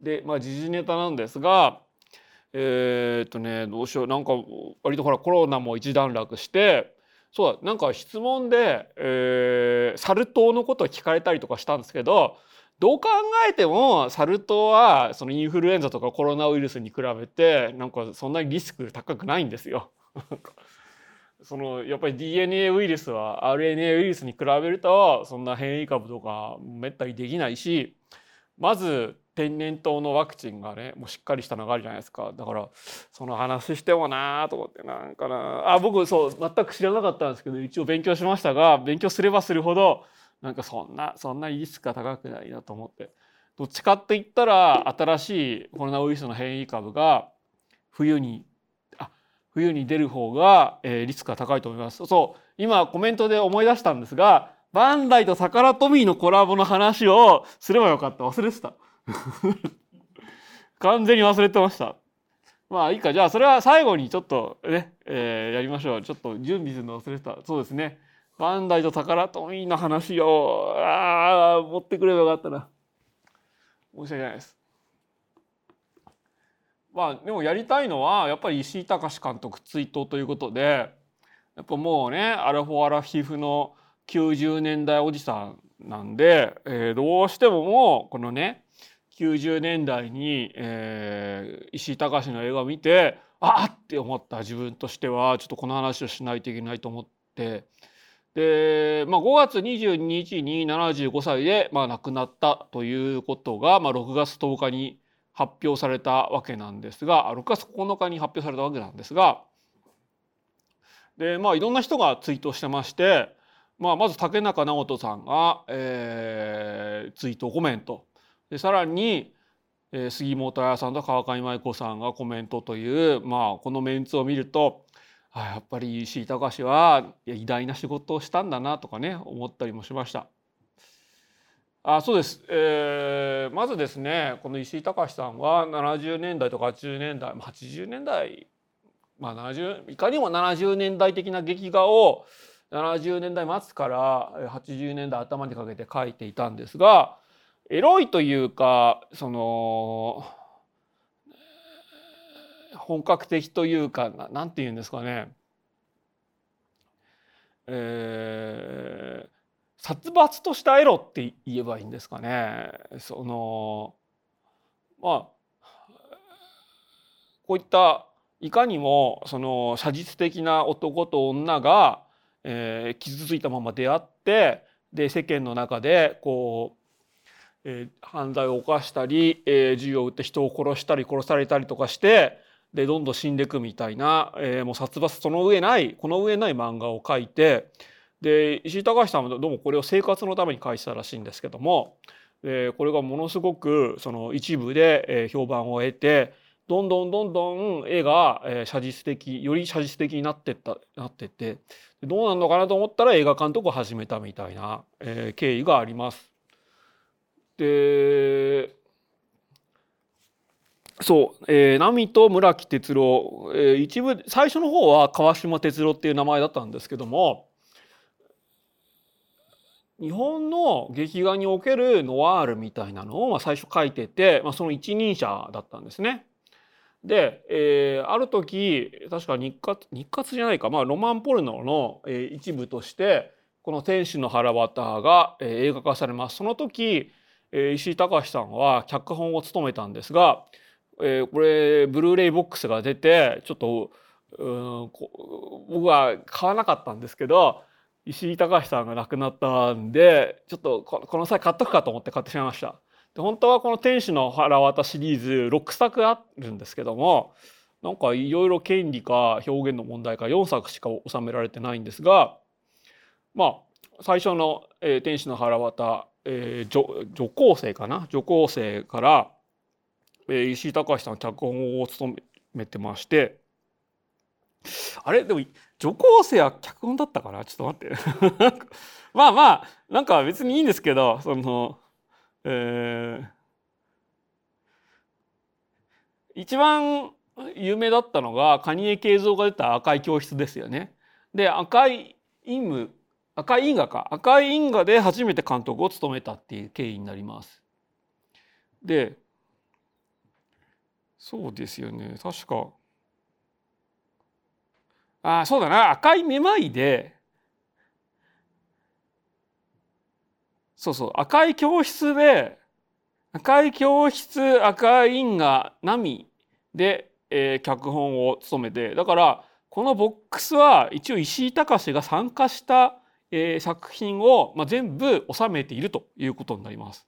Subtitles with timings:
[0.00, 1.80] でまあ時事ネタなんですが
[2.52, 4.32] えー、っとねどうしようなんか
[4.82, 6.94] 割とほらコロナも一段落して
[7.32, 12.36] そうだなんか質問で、えー、サル痘のことを聞かれたりとかしたんですけど
[12.80, 13.08] どう考
[13.48, 19.92] えてもサル痘はそのインフルエンザとかコロナウイルスに比べてなんかそんなにリスク高くないんですよ。
[21.42, 27.96] そのやっぱり DNA ウイルスは RNA ウイルスに比べるとそんな変異株とかめったにできないし
[28.58, 32.32] まず天然痘のワクチンがねもうしっかりしたのがあるじゃないですか。
[32.36, 32.68] だから
[33.12, 40.04] その話してもなーと思ってなんかなあ僕そう全く知らなかったんですけど一応勉強しましたが勉強すればするほど
[40.42, 43.10] なんかそんなそんなリスクが高くないなと思って。
[43.56, 45.30] どっちかって言ったら新し
[45.64, 47.28] いコロナウイルスの変異株が
[47.90, 48.46] 冬に
[48.96, 49.10] あ
[49.50, 52.06] 冬に出る方が、えー、リスクが高いと思います。
[52.06, 58.24] そう今コメントで思い出したんですがバンダイとサカラトミーのコラボの話をすればよかった。
[58.24, 58.72] 忘れてた。
[60.78, 61.96] 完全に忘れてました。
[62.68, 63.12] まあいいか。
[63.12, 66.02] じゃあそれは最後にちょっとね、えー、やりましょう。
[66.02, 67.38] ちょっと準備するの忘れてた。
[67.44, 67.98] そうですね。
[68.38, 72.68] バンダイとタカラトミーの話をああ持ってくればよかったな。
[73.94, 74.60] 申し訳ないです。
[76.92, 80.92] まあでもやりたいのはやっぱり石井隆監督追悼ということで
[81.56, 83.74] やっぱもうねアラフォーアラフィフの
[84.08, 88.64] 90年代おじさんなんで、えー、どうしてももうこのね
[89.18, 93.74] 90年代に、えー、石井隆の映画を見てあっ！
[93.74, 95.38] って思った自分としては。
[95.38, 97.66] ちょっとこの話をしないといけないと思って。
[98.34, 105.00] で、まあ、5月22日に75歳で、まあ、亡くなったということが、まあ、6月10日に
[105.32, 109.42] 発表されたわけなんですが6月9日に発表されたわけなんですが。
[111.16, 113.34] でまあいろんな人がツイートしてまして、
[113.78, 118.06] まあ、まず竹中直人さんが、えー、ツイートコメント。
[118.50, 119.32] でさらに、
[119.92, 124.84] えー、杉本彩さんと川上舞子さんがコメントという、まあ、このメンツを見ると
[125.32, 130.26] あやっぱり石井隆は偉大な仕事をしたんだなとかね思ったりもしました。
[131.82, 138.48] あそうです、えー、まずですねこの石井隆さんは70年代とか80年代80年代
[139.18, 142.26] まあ70いかにも70年代的な劇画を
[142.70, 147.16] 70年代末から80年代頭にかけて描いていたんですが
[147.72, 150.26] エロいというかその
[152.76, 155.32] 本格的というか何て言うんですかね
[157.72, 159.28] えー、
[159.76, 162.72] 殺伐としたエロって言えばいいんですかね。
[162.98, 163.94] その
[165.00, 165.28] まあ
[167.46, 168.08] こういった
[168.40, 172.02] いかにもその写実的な男と女が、
[172.42, 176.79] えー、傷ついたまま出会ってで世間の中でこう、
[177.64, 182.38] えー、犯罪を犯したり、えー、銃を撃って人を殺したり殺されたりとかして
[182.72, 187.70] でどんどん死んでいくみたいな、えー、もう殺伐その上ないこの上ない漫画を描いて
[188.20, 191.96] で石井隆さんもどうもこれを生活のために描いてたらしいんですけども、
[192.42, 196.34] え、これがものすごくその一部で、え、評判を得て
[196.68, 201.58] どんどんどんどん絵が、え、写実的より写実的になってったなってって
[202.02, 206.29] どうなるのかなと思ったら映画監督を始めたみたいな、えー、経緯があります。
[207.60, 208.74] で
[211.02, 217.48] そう、えー、と村木哲郎、えー、一部最初の方は川島哲郎っていう名前だったんですけども
[220.00, 226.24] 日本の劇画におけるノワールみたいなのを最初書いてて、まあ、その一人者だったんですね。
[227.04, 236.36] で、えー、ある時確か日活日活じゃないか、まあ、ロマンポルノの、えー、一部としてこの「天使の腹渡」が、えー、映画化されます。
[236.36, 237.12] その時、
[237.52, 240.44] えー、石井隆さんは脚本を務めたんですが
[241.02, 243.90] えー、これブルーレイボックスが出てちょっと
[244.38, 247.62] うんこ僕は買わなかったんですけど
[248.04, 252.76] 石井隆さんが亡くなったんでちょっとこの際買っとくかと思って買ってしまいました。
[253.14, 257.34] で本当はこの「天使の腹渡」シリーズ6作あるんですけども
[257.82, 262.38] なんかいろいろ権利か表現の問題か4作しか収められてないんですが
[263.34, 268.06] まあ最初の「えー、天使の腹渡」えー、女女高生かな？
[268.10, 269.30] 女高生から
[270.28, 272.16] え石井隆さん脚本を務
[272.54, 273.40] めてまして
[275.02, 275.24] あれ？
[275.24, 275.40] でも
[275.78, 277.44] 女高生は脚本だったかな？
[277.44, 278.66] ちょっと待って。
[279.14, 281.78] まあまあなんか別にいいんですけどその
[282.44, 287.12] えー、一番
[287.56, 290.94] 有名だったのが蟹江慶三が出た赤い教室ですよね。
[291.34, 292.88] で赤い陰夢
[293.34, 294.08] 赤い因果か。
[294.10, 297.62] 赤い因果で初めて監督を務めたっていう経緯になります。
[298.82, 299.18] で
[301.18, 302.16] そうですよね。
[302.22, 302.68] 確か。
[305.22, 305.90] あそうだな。
[305.90, 307.14] 赤いめまいで
[310.76, 311.12] そうそう。
[311.14, 312.58] 赤い教室で
[313.32, 316.26] 赤い教室赤い因果波
[316.74, 318.94] で、えー、脚本を務めて。
[318.94, 322.99] だからこのボックスは一応石井隆が参加した、
[323.30, 327.06] えー、作品を、まあ、全部収めているということになります。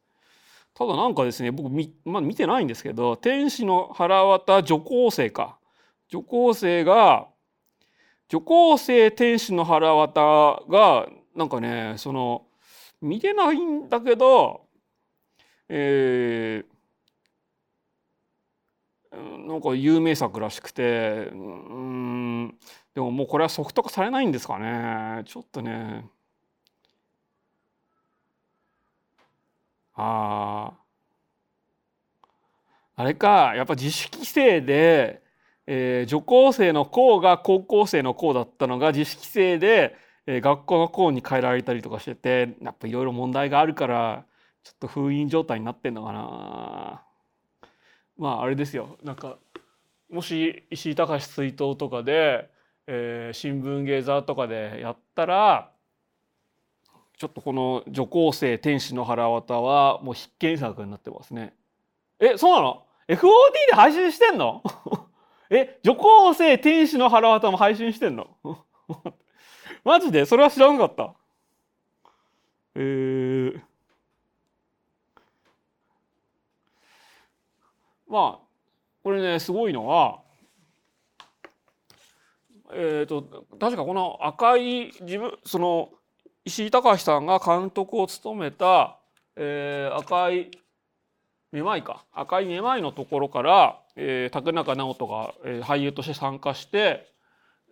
[0.75, 5.59] ただなんかですね僕み、まあ、見てないんですけど天使の腹渡女高生か
[6.09, 7.27] 女高生が
[8.29, 12.47] 女高生天使の腹渡がなんかねその
[13.03, 14.63] 見てないんだけど
[15.69, 22.55] えー、なんか有名作らしくてうん
[22.95, 25.23] でももうこれはソフト化されないんですかね。
[25.25, 26.05] ちょっとね。
[29.95, 30.83] ああ
[32.95, 35.23] あれかやっぱ自主規制で、
[35.67, 39.97] えー、女高生の校が高校生の校だったのが自主規制で、
[40.27, 44.25] えー、学校の校に変えられたりとかしててやっぱいろいろ問題があるから
[44.63, 47.03] ちょっと封印状態になってんのかな。
[48.19, 48.99] まああれですよ。
[49.03, 49.39] なんか
[50.11, 52.51] もし石井隆追悼とかで、
[52.87, 55.71] えー、新聞芸座とかでやったら
[57.17, 61.55] ちょっとこの女高生天使の腹渡はもう必見作になってますね。
[62.19, 63.29] えそうなの ?FOD
[63.71, 64.63] で配信してんの？
[65.51, 68.37] え女高生天使の腹渡も配信してんの？
[69.85, 70.25] マジで？
[70.27, 71.15] それは知らなかった。
[72.75, 73.61] えー、
[78.09, 78.47] まあ
[79.05, 80.21] これねすごいのは
[82.75, 85.91] えっ、ー、と確かこの赤い自分その
[86.45, 88.99] 石井隆さんが監督を務めた、
[89.37, 90.51] えー、赤い
[91.53, 97.13] めまいか赤いめまいのところから、えー、竹中直人が、えー、俳優として参加して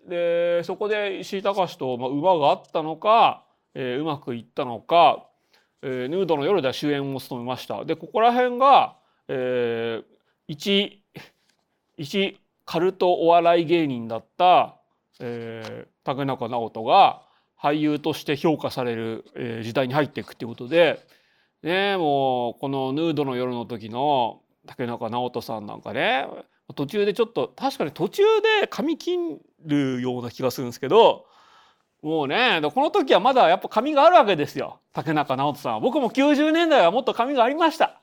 [0.09, 3.45] でそこで石井隆と、まあ、馬があったのか、
[3.75, 5.27] えー、うまくいったのか、
[5.83, 7.85] えー、ヌードの夜では主演を務めました。
[7.85, 8.97] でここら辺が、
[9.29, 10.05] えー、
[10.49, 11.03] 一
[11.97, 14.80] 一カルトお笑い芸人だった、
[15.21, 17.23] えー、竹中直人が
[17.61, 21.05] 俳優として評価される、え時代に入っていくっていうことで、
[21.63, 26.27] ね、もうこの「ヌードの夜」の時の竹中直人さんなんかね
[26.75, 28.23] 途中でちょっと確かに途中
[28.61, 29.19] で髪切
[29.65, 31.27] るような気がするんですけど
[32.03, 35.81] もうねこの時はまだやっぱ髪があるわけですよ竹中直人さんは。
[35.81, 38.01] 僕も90年代はもっと髪がありました。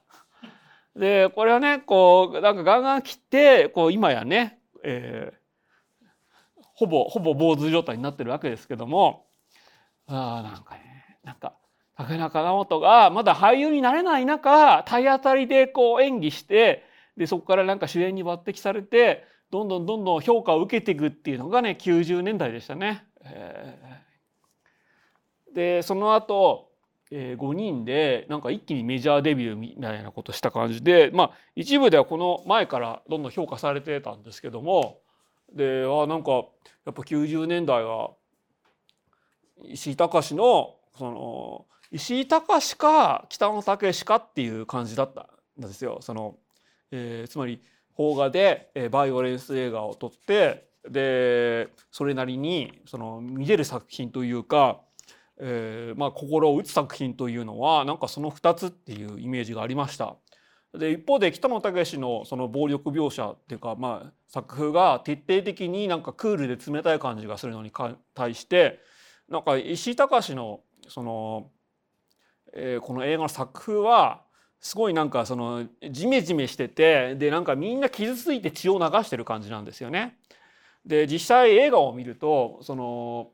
[0.96, 5.38] でこれはねこうなんかガンガン切ってこう今やね、えー、
[6.78, 9.26] ほぼほぼ坊主状態になってるわけですけども
[10.06, 11.54] あなんかねなんか
[11.98, 16.84] 竹中直人がまだ俳優になれない中体当たりでこう演技して
[17.18, 23.04] でそこからなんか主演に抜擢されてどんどんどんどん評価を受けていくっていうのがね90年代でしたね。
[25.52, 26.70] でその後、
[27.10, 35.00] えー、5人でなんか一気にメジャーデビューみたいなことした感じでまあ一部ではこの前からどんどん評価されてたんですけども
[35.54, 36.42] であなんかや
[36.92, 38.12] っぱ90年代は
[39.64, 45.30] 石井隆のその石井隆か北野武かっていう感じだった
[45.60, 46.00] んですよ。
[46.02, 46.36] その
[46.92, 47.62] えー、つまり
[47.96, 54.80] 邦画で、えー、バイオレンス映画を撮ってでそれなりにその見れる作品というか、
[55.40, 60.16] えーまあ、心を打つ作品というのはなんかその2つっていうイメージがありました。
[60.78, 67.72] で一方で北野武のその暴力描写っていうか、まあ、作風が徹底的になんかクールで冷たい感じがするのに
[68.14, 68.80] 対して
[69.30, 71.50] なんか石井隆のその、
[72.54, 74.22] えー、この映画の作風は
[74.60, 80.18] すごいなんかそのジメジメしててでなんかみんな傷ついて血を流してる感じなんですよね。
[80.86, 83.32] で実際映画を見るとその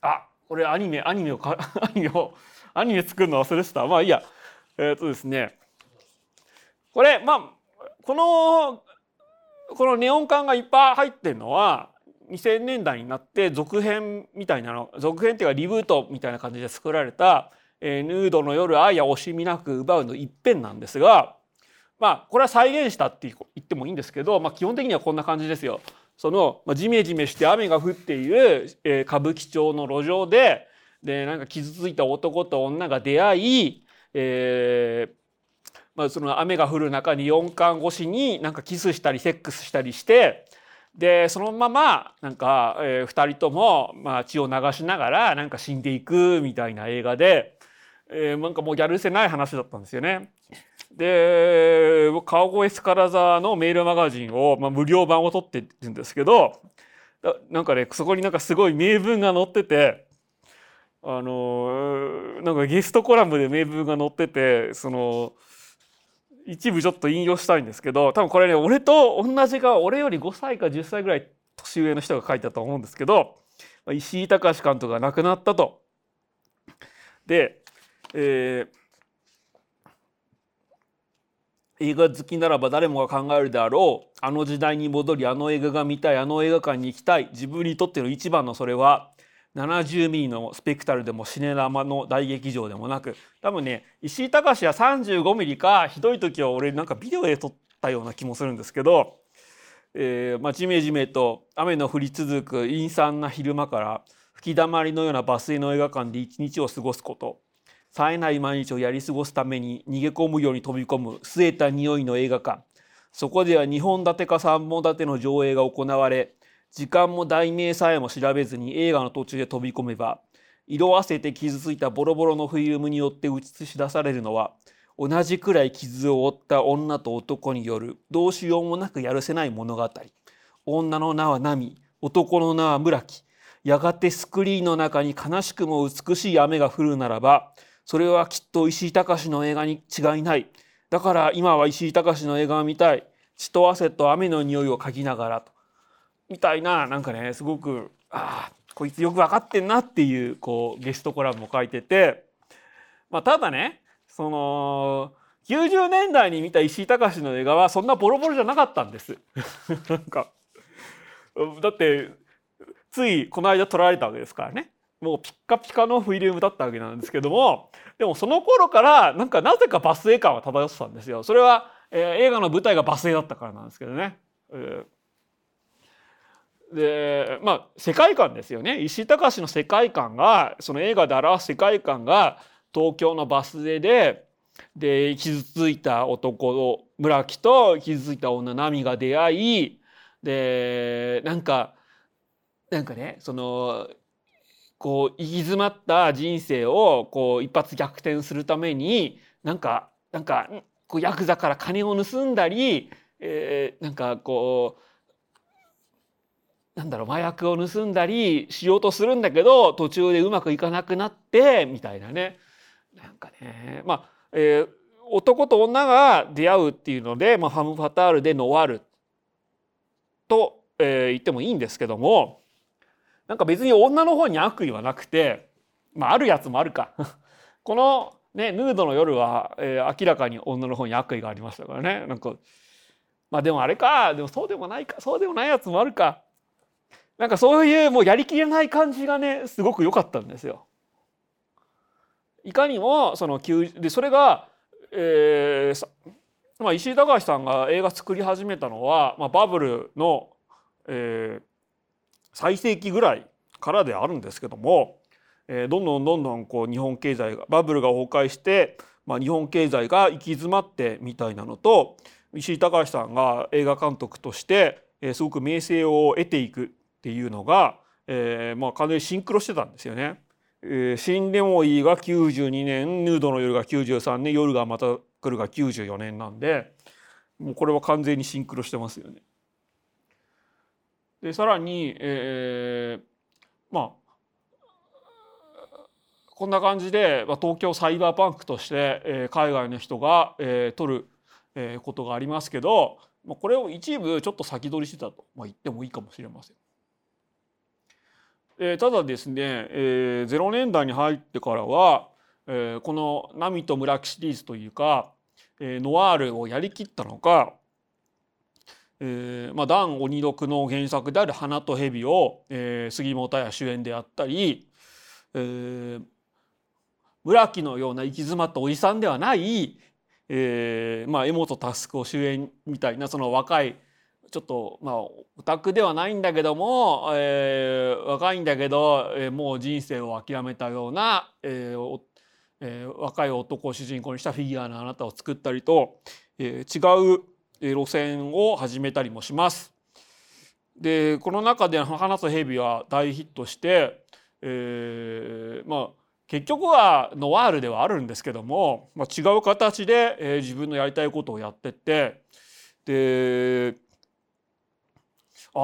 [0.00, 2.34] あこれアニメアニメを アニメを
[2.74, 3.86] アニメ作るの忘れてた。
[3.86, 4.22] まあいいや。
[4.76, 5.58] えっ、ー、とですね。
[6.92, 7.40] これまあ
[8.02, 8.82] この
[9.68, 11.90] このネオン管がいっぱい入ってるのは
[12.30, 21.36] 2000年代になって続編みたいなの続編っていうかリブートみたいな感じで作られた「えー、ヌードの夜愛や惜しみなく奪う」の一辺なんですが
[21.98, 25.80] まあこれは再現したって言ってもいいんですけど、まあ、基本的にはこんな感じですよ。
[26.16, 30.66] その、まあ、ジメジメして雨が降っている、えー、歌舞伎町の路上で
[31.02, 33.84] でなんか傷ついた男と女が出会い、
[34.14, 35.18] えー
[35.98, 40.44] まあ、その雨が降る中に四冠越しになんかキスしたりセックスしたりして
[40.96, 47.58] でそのままなんか、2人とも、まあ、血を流しながらなんか死んでいくみたいな映画で、
[48.10, 50.30] えー、なんかもうギャルせない話だったんですよね。
[50.96, 56.60] で川越スカラ座のメールマガジンを、まあ、無料版を取ってるんですけど
[57.50, 60.06] なんかねそこになんかすごい名文が載ってて
[61.02, 65.34] あのなんかゲストコラムで名文が載っててその
[66.50, 73.36] 一部ちょっと引用したいんですけど多分これね俺と同じか俺より5歳か10歳ぐらい年上の人が書いたと思うんですけど
[73.92, 75.82] 石井隆監督が亡くなったと。
[77.26, 77.62] で、
[78.14, 78.78] えー
[81.80, 89.12] 映画好きならば誰もが考えるであろうあの時代に戻りあの映画が見たいあの映画館に行きたい自分にとっての一番のそれは
[89.58, 99.16] 70ミリのスペクタルでもシネラマの大劇場でもなく多分ね石井隆は35ミリかひどい時は俺なんかビデオで撮ったような気もするんですけど、
[99.94, 107.40] えーまあ、じめじめと雨の降り続く陰惨な昼間から吹きだまりのようなバス停の映画館で一日を過ごすこと
[107.90, 112.62] 冴えない毎日をやり過ごすために逃げ込むように飛び込む据えた匂いの映画館。
[113.12, 116.34] そこでは2本立てか3本立ての上映が行われ
[116.72, 120.20] 時間も題名さえも調べずに映画の途中で飛び込めば
[120.66, 124.52] 色あせて傷ついたボロボロのフィルムによって映し出されるのは
[124.98, 129.88] 同じくらい傷を負った女と男によるどうしようもなくやるせない物語。
[130.66, 133.22] 女の名はナミ男の名は村木。
[133.64, 137.52] やがてスクリーンの中に悲しくも美しい雨が降るならば
[137.84, 140.50] それはきっと石井隆の映画に違いない。
[140.90, 143.06] だから今は石井隆の映画を見たい。
[143.36, 145.52] 血と汗と雨の匂いを嗅ぎながらと。
[146.28, 152.24] みたいななんかねすごくああこいつよく分かってんなっていうこうゲストコラムも書いてて、
[153.10, 155.12] まあ、ただねその
[155.48, 159.18] 90年代に見た石井隆の映画はそんなボロボロじゃなかったんです。
[159.88, 160.28] なんか
[161.62, 162.10] だって
[162.90, 164.70] ついこの間撮られたわけですからね。
[165.00, 171.22] もうピッカピカのフィルムだったわけなんですけどもでもその頃からなんかなぜかバス映感は漂ってたんですよ。
[171.22, 174.18] それは、えー、映画の舞台がバス映だったからなんですけどね。
[174.52, 174.84] えー、
[176.74, 178.80] でまあ世界観ですよね。
[178.80, 182.38] 石井隆の世界観がその映画で表す世界観が
[182.74, 184.28] 東京のバス停で
[184.76, 189.80] で傷ついた男村木と傷ついた女奈美が出会い
[190.22, 191.74] でなんか
[192.70, 193.88] なんかねその
[194.78, 200.48] こう行き詰まった人生をこう一発逆転するためになんかなんか
[200.86, 204.82] こうヤクザから金を盗んだり、えー、なんかこう
[206.78, 212.38] なんだろう麻薬を盗んだりしようとするんだけど途中でうまくいかなくなってみたいなね。
[212.94, 213.82] なんかね。
[213.84, 214.68] まあ、えー、
[215.10, 218.82] 男と女が出会うっていうので、まあ、ファム・ファタールでノワール。
[220.28, 222.42] と、えー、言ってもいいんですけども
[223.26, 225.50] なんか別に女の方に悪意はなくて、
[225.94, 226.92] まあ、あるやつもあるか。
[227.64, 232.06] このねヌードの夜は、えー、明らかに女の方に悪意がありましたからね。
[232.06, 232.36] なんか
[233.32, 234.14] まあでもあれか。
[234.14, 235.00] でもそうでもないか。
[235.00, 236.22] そうでもないやつもあるか。
[237.18, 240.66] なんかそういうもうやりきれない感じがねすごく良かったんですよ。
[242.44, 244.48] いかにもそのでそれが、
[244.92, 245.88] えー
[246.60, 250.30] まあ、石井隆さんが映画作り始めたのは、まあ、バブルの、
[250.88, 251.42] えー、
[252.32, 253.26] 最盛期ぐらい
[253.60, 254.98] からであるんですけども、
[255.46, 261.96] えー、どんどんどんどんこう日本経済がバブルが崩壊して、まあ、日本経済が行き詰まってみたいなのと
[262.34, 270.20] 石井隆さんが映画監督として、えー、すごく名声を得ていくっていうのが、えー、まあ完全にシンクロしてたんですよね。
[270.62, 274.86] えー、シンデモイが92年ヌードの夜が93年夜がまた
[275.20, 276.74] 来るが94年なんで
[277.38, 279.22] もうこれは完全にシンクロしてますよね。
[281.22, 283.04] でさらに、えー、
[283.70, 284.08] まあ
[286.38, 291.08] こんな感じで東京サイバーパンクとして、えー、海外の人が、えー、取る、
[291.56, 296.56] えー、ことがありますけど、まあ、これを一部ちょっと先取りしてたと、まあ、言ってもいいかもしれません。
[298.60, 299.34] えー、ただですね、
[299.70, 302.08] えー、0年代に入ってからは、
[302.46, 305.12] えー、この「ナミと村木」シリーズというか、
[305.60, 307.54] えー、ノワールをやりきったのか
[309.00, 314.68] えーまあ、ダン鬼六の原作である「花と蛇を」えー、杉本彩主演であったり、
[315.34, 316.02] えー、
[317.22, 319.78] 村木のような行き詰まったおじさんではない、
[320.28, 323.76] えーまあ、江本佑を主演みたいなその若い
[324.30, 332.00] ちょっとまあオタクではないんだけども、えー、若いんだけど、えー、もう人生を諦めたような、えー
[332.60, 336.00] えー、若い男を主人公にしたフィギュアのあなたを作ったりと、
[336.38, 337.22] えー、違う
[337.60, 339.72] 路線を始めたりもします。
[340.76, 344.04] でこの中で「花と蛇」は大ヒットして、
[344.42, 352.22] えー、まあ結局はノワールではあるんですけども、まあ、違う形で、えー、自分のやりたいことをやってって
[352.84, 353.74] で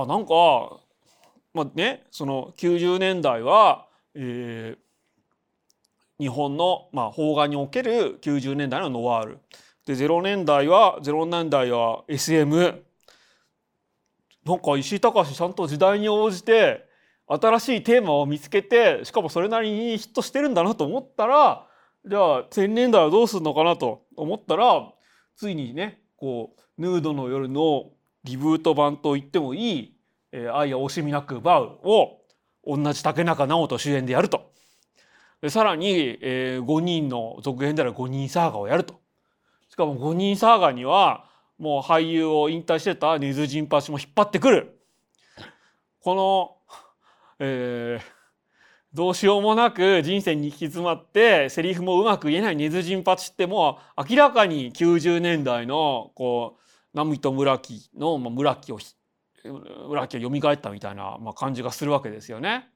[0.03, 0.81] あなんか
[1.53, 9.39] まあねその90年代は、えー、日本の、まあ、邦画における90年代のノワール。
[9.87, 12.83] で0年代は0年代は SM
[14.45, 16.87] なんか石井隆ちゃんと時代に応じて
[17.27, 21.67] 新しいテーマを見つけてしかもそれなりにヒットしてるんだなと思ったら
[22.07, 24.91] じゃあ1000年代はどうするのかなと思ったら
[25.37, 27.91] ついにねこうヌードの夜の
[28.25, 29.97] リブート版と言ってもいい
[30.33, 32.21] 「えー、愛や惜しみなくバウ」を
[32.67, 34.53] 同じ竹中直人主演でやると。
[35.41, 39.01] でさらに、えー、5人の続編である5人サーガをやると。
[39.69, 41.27] しかも5人サーガには
[41.59, 44.81] もう俳優を引退してたネズジンパチも引っ張ってくる。
[46.01, 46.55] この
[47.39, 48.05] えー、
[48.93, 56.64] どうしようもなく人生に行き詰まってセリフもうまく言えないネズジンパチってもう明らかに90年代のこう
[56.95, 58.79] うナミと村木の、まあ、村木を
[59.89, 62.69] 村木を蘇ったみたいな、まあ、感じがするわけですよね。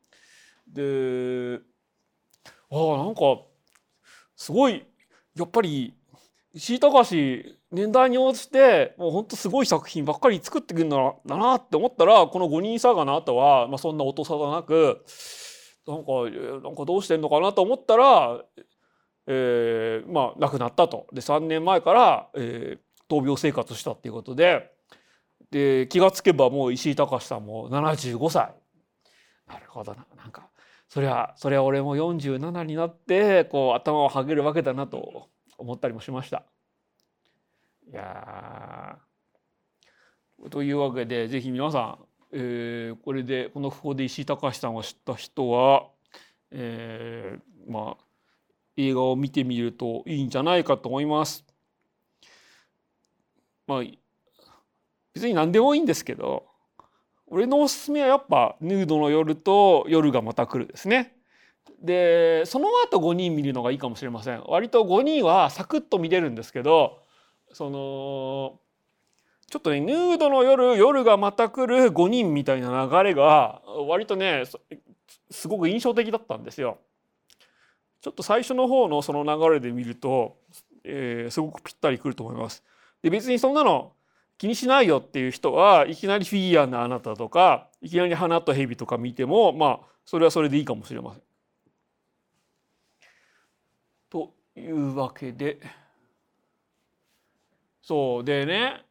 [0.66, 1.60] で
[2.70, 3.20] ああなんか
[4.36, 4.84] すごい
[5.34, 5.94] やっぱり
[6.52, 15.04] 石井隆年代に応じてもうほんとすごい作品ばっかり作ってくるんだなって思ったらこの「五人サガ」の後は、まあ、そんな音沙汰なく
[15.86, 16.12] なんか
[16.62, 18.42] なんかどうしてんのかなと思ったら、
[19.26, 21.06] えー、まあ亡くなったと。
[21.12, 24.72] で3年前から、えー、闘病生活したっていうことで
[25.50, 28.54] で気がつけばもう石井隆さんも75歳。
[29.46, 30.50] なるほどななんか
[30.88, 36.44] そりゃそりゃ俺も47になってこう頭をはげるわけだなと思ったりもしました。
[37.90, 38.98] いや
[40.50, 41.98] というわけでぜひ皆さん、
[42.32, 45.88] えー、これでこの訃報で石井隆さんを知った人は、
[46.50, 48.04] えー、まあ
[48.76, 51.47] 映画を見てみるといいんじゃないかと思います。
[53.68, 53.82] まあ
[55.14, 56.46] 別に何でもいいんですけど
[57.28, 61.14] 俺のおすすめはやっぱ「ヌードの夜」と「夜がまた来る」ですね。
[61.80, 64.42] でその後5人見るのがいいかもしれません。
[64.46, 67.02] 割と5人はサクッと見れるんですけど
[67.52, 68.58] その
[69.50, 74.44] ちょっとねヌードの夜夜がまた来る5人みたいな流れが割とね
[75.30, 76.78] すごく印象的だったんですよ。
[78.00, 80.38] ちょっと最初の方のその流れで見ると、
[80.84, 82.64] えー、すごくぴったりくると思います。
[83.02, 83.92] で別にそんなの
[84.38, 91.22] 気にしないよっていう人はいきなりフィギュアのあなたとかいきなり花と蛇とか見てもまあそれはそれでいいかもしれません。
[94.10, 95.58] というわけで。
[97.82, 98.84] そうでね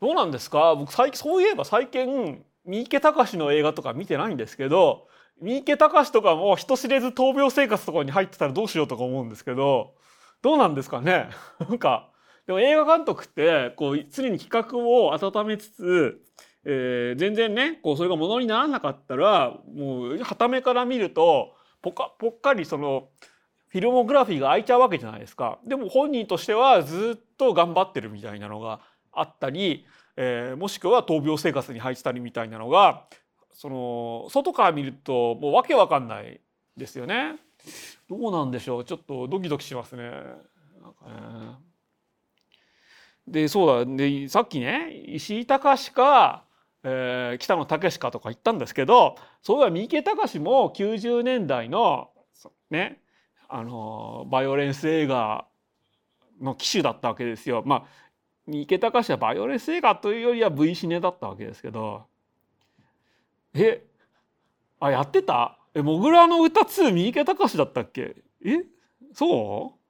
[0.00, 0.74] どうなんですか？
[0.74, 5.08] 僕最近そういえば最近三池隆の映画とか見てないんですけど
[5.40, 9.94] 三池隆とかも人知れず闘病生活とかに入ってたらどうしようとか思うんですけど
[10.42, 11.30] どうなんですかね？
[11.58, 12.10] なんか
[12.52, 16.20] でも映画監督ってこう常に企画を温めつつ、
[16.64, 23.08] えー、全然ねこうそれがものにならなかったらもうはためから見るとぽかぽっかりその
[23.68, 25.58] フィルモグラフィーが空いちゃうわけじゃないですか。
[25.66, 28.80] でも本人としてはずっと頑張ってるみたいなのが
[29.12, 29.86] あったり、
[30.18, 33.04] えー、もしくは闘病生活に入ってたりみたいなのが
[33.54, 36.42] その外から見るともうわけわかんない
[36.76, 37.36] ですよね。
[38.10, 40.02] どうなんでしょうちょっとドキドキしますね。
[40.02, 41.71] なんかね
[43.26, 43.96] でそうだ。
[43.96, 46.44] でさっきね石井隆か、
[46.82, 52.10] えー、北野武かとか言ったんですけどそういえば三池隆も90年代の
[52.70, 53.00] ね
[53.48, 55.46] あのバイオレンス映画
[56.40, 57.62] の機種だったわけですよ。
[57.64, 57.84] まあ
[58.46, 62.04] 三池隆はバイオレンス映画というよりは V シネだったわけですけど。
[63.54, 63.84] え
[64.80, 65.58] あやってた？
[65.74, 68.16] えモグラの歌2三池隆だったっけ？
[68.44, 68.64] え
[69.12, 69.81] そう？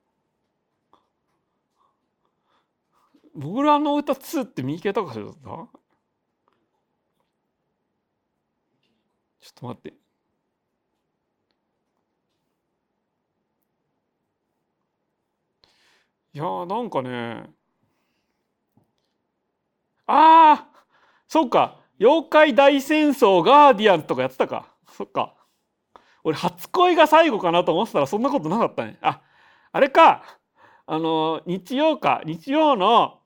[3.35, 5.33] モグラの歌2って三池隆だった？
[5.41, 5.69] ちょ
[9.51, 9.95] っと待って。
[16.35, 17.51] いやーなんかね。
[20.07, 20.79] あー
[21.27, 21.81] そっか。
[21.99, 24.75] 妖怪大戦争ガーディアンとかやってたか。
[24.91, 25.35] そっか。
[26.25, 28.99] 俺初恋が最後かなと思ってたらそんなことなかったね。
[29.01, 29.23] あ
[29.73, 30.23] あれか。
[30.87, 32.23] あの日曜か。
[32.25, 33.22] 日曜の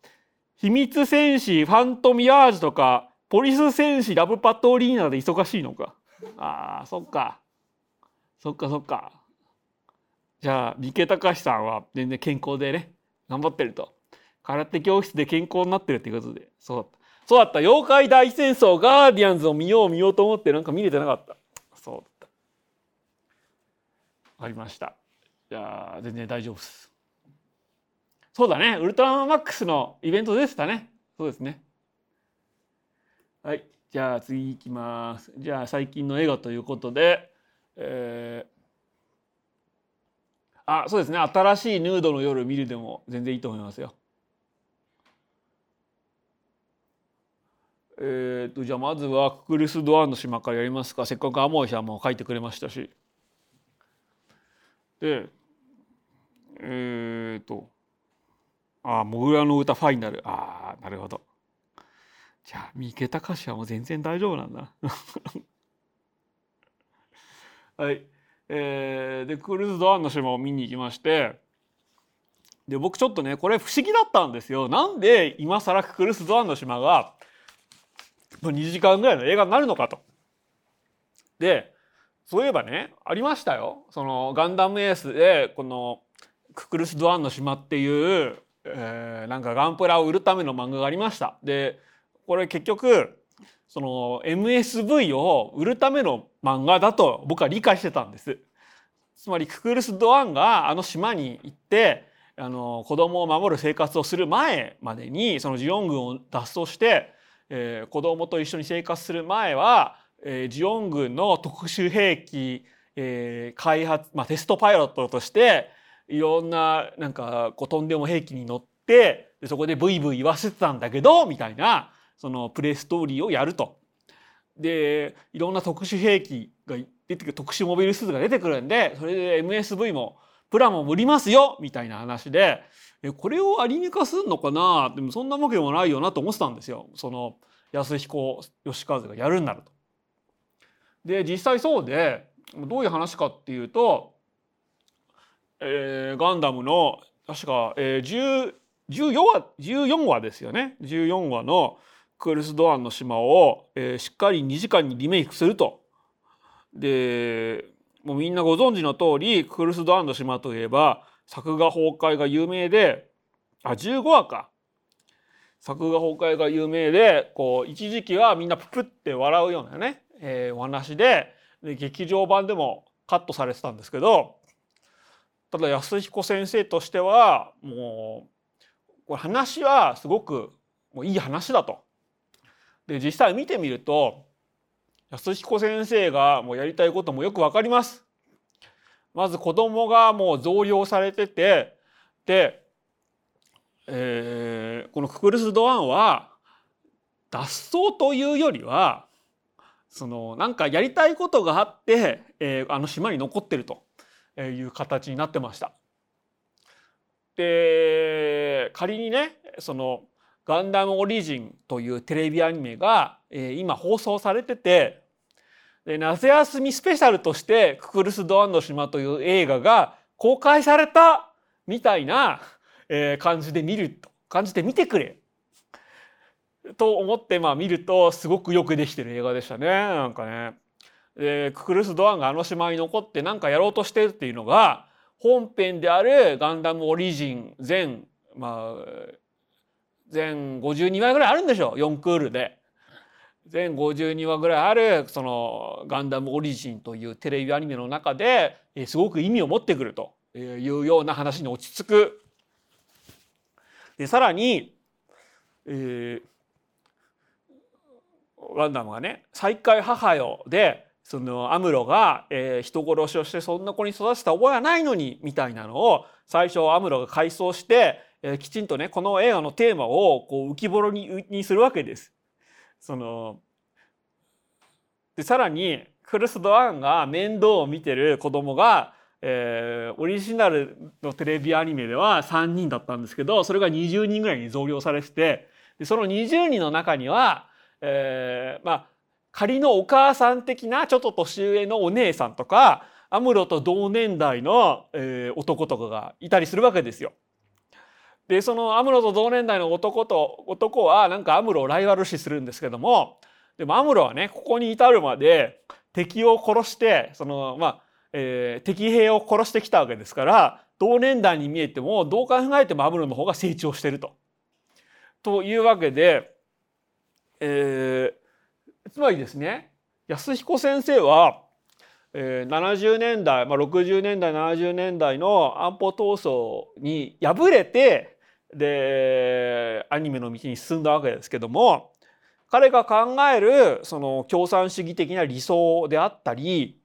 [0.56, 5.94] 秘密戦士ファントミアージュとかポリス戦士ラブパトリーナで忙しいのか。
[6.38, 7.40] あーそっか。
[8.38, 9.12] そっかそっか。
[10.40, 12.92] じゃあ三毛隆さんは全然健康でね。
[13.28, 13.94] 頑張ってると。
[14.42, 16.48] 空手教室で健康になってるっていうことで。
[16.58, 16.98] そうだった。
[17.26, 17.58] そうだった。
[17.58, 21.36] 妖怪大戦争ガーディアンズを見よう見ようと思ってなんか見れてなかった。
[21.74, 22.26] そうだった。
[24.38, 24.94] かりました。
[25.50, 26.85] じゃあ全然大丈夫です。
[28.36, 28.76] そうだね。
[28.78, 30.90] ウルトラマックスのイベントでしたね。
[31.16, 31.62] そうですね。
[33.42, 33.64] はい。
[33.90, 35.32] じゃあ次いきます。
[35.38, 37.30] じゃあ最近の映画ということで
[37.76, 38.46] えー、
[40.66, 41.16] あそうですね。
[41.16, 43.94] 新しいヌードの夜見るでも全然いいと思いますよ。
[47.98, 51.06] えーと、じゃあまずはククルス・ドアンの島からやりますか。
[51.06, 52.90] せっかくアモイさんも書いてくれましたし。
[55.00, 55.30] で
[56.60, 57.74] えっ、と
[58.86, 61.22] ああモグラの歌ファイナルああなるほど。
[62.44, 64.72] じゃあ三池隆はもう全然大丈夫なんだ。
[67.76, 68.06] はい。
[68.48, 71.40] えー、でクルーズ・ドアンの島を見に行きまして
[72.68, 74.68] で僕ちょっとねこれ不思議だったんですよ。
[74.68, 77.14] なんで今更ククルス・ドアンの島が
[78.42, 79.98] 2時間ぐらいの映画になるのかと。
[81.40, 81.74] で
[82.24, 86.02] そういえばねありましたよそのガンダムエースでこの
[86.54, 91.38] ククルス・ドアンの島っていう、えー、なんかガンプラを売るための漫画がありました。
[91.42, 91.78] で
[92.26, 93.18] これ結局
[93.68, 98.38] その MSV を売るための漫画だと僕は理解してたんです。
[99.16, 102.04] つまりククルス・ドアンがあの島に行って
[102.36, 107.16] あの子供を守る生活をする前までにそのジオン軍を脱走して
[107.48, 112.64] えー、子供と一緒に生活する前は、えー、ジオン軍の特殊兵器、
[112.96, 115.70] えー、開発、まあ、テストパイロットとして
[116.08, 123.78] いろんななんかこうとんでも兵器に乗ってでそこでブイブイ言わせてたんだけどみたいなそのプレイストーリーをやると。
[124.56, 126.76] でいろんな特殊兵器が
[127.08, 132.62] 出てくる特殊モビルスーツが出てくるんでそれで MSV もプラモ売りますよみたいな話で
[133.02, 134.92] えこれをアニメ化すんのかな？
[134.96, 137.36] でもそんなわけでもないよなと思ってたんですよその
[137.72, 139.72] 安彦義和がやるんなると。
[141.04, 144.14] で実際そうでどういう話かっていうと、
[145.60, 148.52] えー、ガンダムの確か、えー、
[148.90, 151.78] 14話14話ですよね14話の
[152.18, 155.80] クールス・ドアンの島を、えー、しっかり2時間にリメイクすると。
[156.72, 157.64] で
[158.04, 163.10] もうみんなご存知の通りクールス・ドアンの島といえば作画崩壊が有名で
[163.62, 164.48] あ15話か
[165.60, 174.36] 作画崩壊が有名でこう一時期はみんなププって笑うようなね、えー、お話でで劇場版でもカットされてたんですけど
[175.56, 178.28] ただ安彦先生としてはも
[178.90, 180.52] うこれ話はすごく
[180.92, 181.78] もういい話だと。
[182.86, 184.26] で実際見てみると
[185.10, 188.04] 安彦先生がもうやりたいこともよくわかります。
[189.14, 191.78] まず子供がもう増量されてて
[192.26, 192.62] で、
[193.86, 196.32] えー、このククルス・ドアンは
[197.30, 199.06] 脱走というよりは
[199.88, 203.85] そのなんかやりたいことがあって、えー、あの島に残ってると
[204.42, 205.72] いう形になってました。
[207.36, 210.04] で仮にねその
[210.46, 215.02] 「ガンダムオリジン」というテレビアニメが、えー、今放送されてて
[215.84, 221.30] で夏休みスペシャルとして「ククルス・ドアンの島」という映画が公開された
[221.66, 222.40] みたいな、
[222.88, 225.18] えー、感じで見ると感じて見てくれ
[226.78, 230.65] と思ってまあ見るとすごくよくできてる映画でしたねなんかね。
[231.16, 234.86] でククルス・ドアンがあの島に残って何かやろうとしてるっていうのが
[235.18, 238.84] 本編である「ガンダムオリジン」全まあ
[240.08, 242.58] 全52話ぐらいあるんでしょ4クールで。
[243.48, 252.22] 全52話ぐらいあるその「ガンダムオリジン」というテレビアニメの中ですごく意味を持ってくるというような話に落ち着く。
[253.98, 254.76] でさらに、
[255.64, 256.22] えー、
[258.56, 272.12] ガンダムがね「再会母よ」でそのアムロが、えー、人殺しをしてそんな子に育てた覚えはないのにみたいなのを最初アムロが回想して、えー、きちんとねこの映画のテーマをこう浮き彫りにするわけです。
[272.80, 273.38] その
[275.14, 278.92] でさらにクルス・ドアンが面倒を見てる子供が、
[279.22, 287.46] えー、オリジナルのテレビアニメでは3人だったんですけどそれが20人ぐらいに増量されててでその20人の中には、
[287.80, 288.95] えー、まあ
[289.36, 297.12] 仮のお母さん的なちょっと年上のお姉さんとかアムロと同年代の、えー、男とかがいたりするわけですよ。
[298.28, 303.20] でそのアムロと同年代の男と男はなんかアムロをライバル視するんですけども
[303.58, 305.60] でもアムロはねここに至るまで
[305.92, 307.82] 敵を殺してそのまあ、
[308.14, 314.14] えー、敵兵を殺してきたわけですから同年代に見えてもどう考えてもアムロの方が成長してると。
[315.22, 316.34] というわけで、
[317.40, 318.25] えー、
[318.96, 319.72] つまりですね
[320.08, 321.42] 安彦先生は、
[322.14, 328.16] えー、70年代、まあ、60年代70年代の安保闘争に敗れて
[328.54, 331.90] でアニメの道に進んだわけですけども
[332.50, 336.80] 彼が考えるその共産主義的な理想であったり、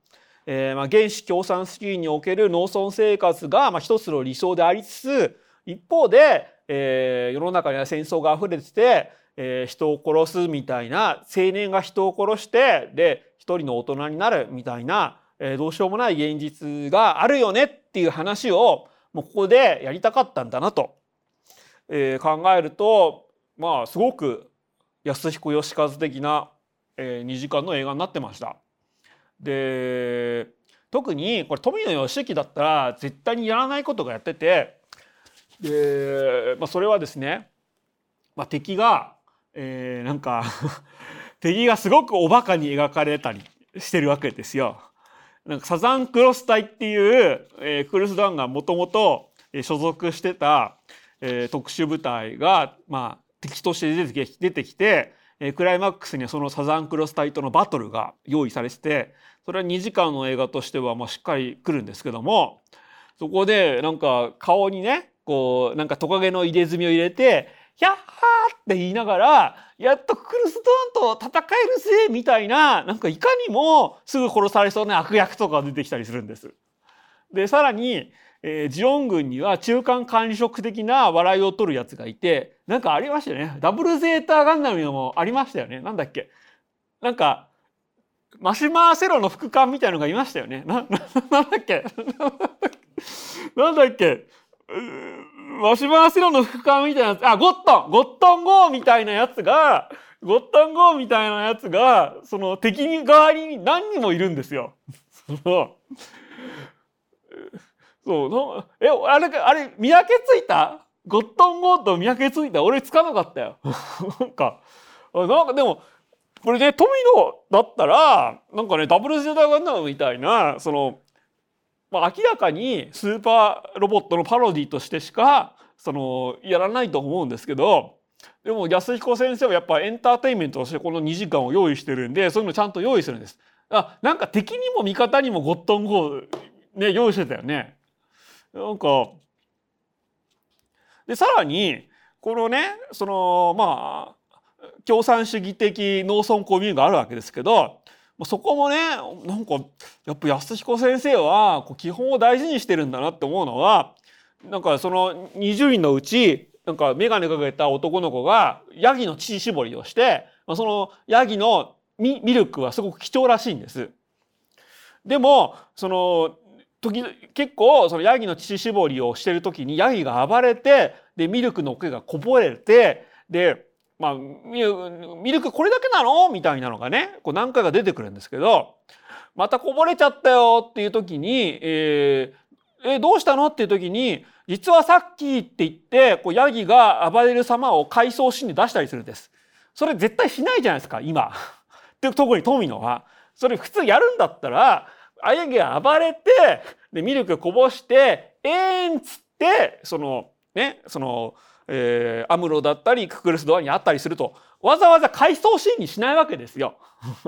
[0.46, 20.96] えー、まあ原始共産主義における農村生活がまあ一つの理想でありつつ一方で、えー、世の中には戦争が溢れてて、えー、人を殺すみたいな青年が人を殺してで一人の大人になるみたいなえどうしようもない現実があるよねっていう話をもうここでやりたかったんだなと、
[21.90, 24.52] え考えるとまあすごく
[25.04, 26.50] 安彦義和的な、
[26.96, 28.56] え2時間の映画になってました。
[29.40, 30.48] で
[30.92, 34.78] 特にこれ富野義行だったら絶対にやらないことがやってて
[35.62, 37.50] で、まあ、それはですね、
[38.36, 39.16] まあ、敵が、
[39.54, 40.44] えー、なんか
[41.40, 43.42] 敵がすごくおバカに描かれたり
[43.78, 44.82] してるわけですよ。
[45.46, 49.32] なんかサザンクロス隊っていう、えー、クルス・ダンがもともと
[49.64, 50.78] 所属してた、
[51.20, 62.62] えー、特殊部隊が、まあ、敵として出てき出てきて、えー、クライマックスにはそのサザンクロス隊とのバトルが用意されててそれは2時間の映画としてはまあしっかり来るんですけども
[63.18, 70.62] そこでなんか顔にねこうなんかトカゲの入れ墨を入れて「やっはー!」って言いながらやっとクルス
[70.96, 76.54] ドアンと戦えるぜみたいななんかいかにもすぐ殺されそうな悪役とか出てきたりするんです。
[77.34, 78.12] でさらに、
[78.44, 83.58] えー、ジオン軍には中間管理職的な笑いを取るやつがいてなんかありましたよね。
[83.60, 85.80] ダブルゼータガンダムのもありましたよね。
[85.80, 86.30] なんだっけ。
[87.02, 87.48] なんか
[88.40, 90.64] マシュマーセロの副官みたいのがいましたよね。
[90.66, 90.86] な
[91.32, 91.84] なんだっけ。
[93.56, 94.28] なんだっけ。
[95.62, 99.90] マシュマシロの副官みたいなやつ、あ、ゴットンゴットンゴーみたいなやつが、
[100.24, 104.74] ゴットンゴーみたいなやつが、その敵側に何人もいるんですよ。
[105.12, 105.76] その、
[108.06, 110.86] そう、え、あれ、あれ、見分けついた？
[111.08, 112.64] ゴットンゴーと見分けついた？
[112.64, 113.58] 俺つかなかったよ。
[114.20, 114.60] なんか、
[115.14, 115.82] なんかでも、
[116.44, 121.00] これね、富野だったら、なんかね、ダブルゼダガンダムみたいな、その、
[121.92, 127.98] まあ、明らかにスーパーロボットのパロディとしてしかそのやらないと思うんですけど
[128.44, 133.38] でも安彦先生はやっぱエンターテインメントとしてこの2時間を用意してるんでそういうのちゃんと用意するんです。
[133.70, 136.28] あなんか敵にも味方にもゴットンゴー
[136.76, 137.78] ね用意してたよね。
[138.54, 139.10] なんか
[141.08, 147.81] でさらにこのねそのまあ共産主義的農村公民があるわけですけど
[148.22, 148.78] まそこもね
[149.26, 149.56] なんか
[150.06, 153.96] やっぱ安彦先生はこう基本を大事にしてるんだなって思うのは
[154.48, 163.90] なんかその20人のうちなんか眼鏡かけた男の子がヤギの乳搾りをしてまそのヤギのミルクはすごく貴重らしいんです。
[165.04, 166.36] でもその
[166.80, 167.04] 時
[167.34, 173.66] 結構そのヤギの乳搾りをしてる時にヤギが暴れてでミルクの毛がこぼれてで
[174.02, 176.30] まあ、ミルクこれだけなの？
[176.30, 178.74] みたいなのがねこう何回か出てくるんですけど
[179.36, 183.48] またこぼれちゃったよっていう時に、えー、えどうしたの？
[183.48, 189.30] っていう時に実はさっきって言ってこうヤギが暴れる様を回想シーンで出したりするんです。
[189.76, 191.32] それ絶対しないじゃないですか今。
[192.02, 193.06] で 特に富野は。
[193.36, 194.88] それ普通やるんだったら
[195.22, 196.22] あヤギが暴れて
[196.92, 201.36] でミルクこぼしてえーんっつってそのねその
[201.74, 206.76] えー、アムロだったりククルスドアにあったりするとわざわざ回想シーンにしないわけですよ。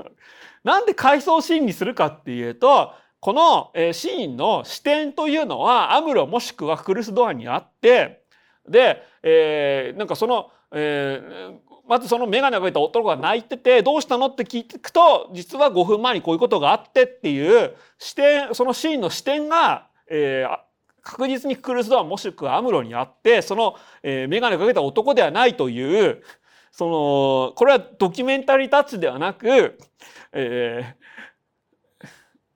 [0.62, 8.24] なんで回想シーンにするかっていうとこの、えー、シーンの視点というのはアムロもしくはククルスドアにあって
[8.68, 20.58] で、えー、なんかその、えー、まずその眼鏡をかけた男が泣いててどうしたのって聞くと実は5分前にこういうことがあってっていう視点そのシーンの視点が、えー、
[21.04, 26.22] 確実にクルスドアもしくはアムロにあってその、えー、眼鏡をかけた男ではないという
[26.72, 29.78] そのこれはドキュメンタリータッチではなく、
[30.32, 30.96] え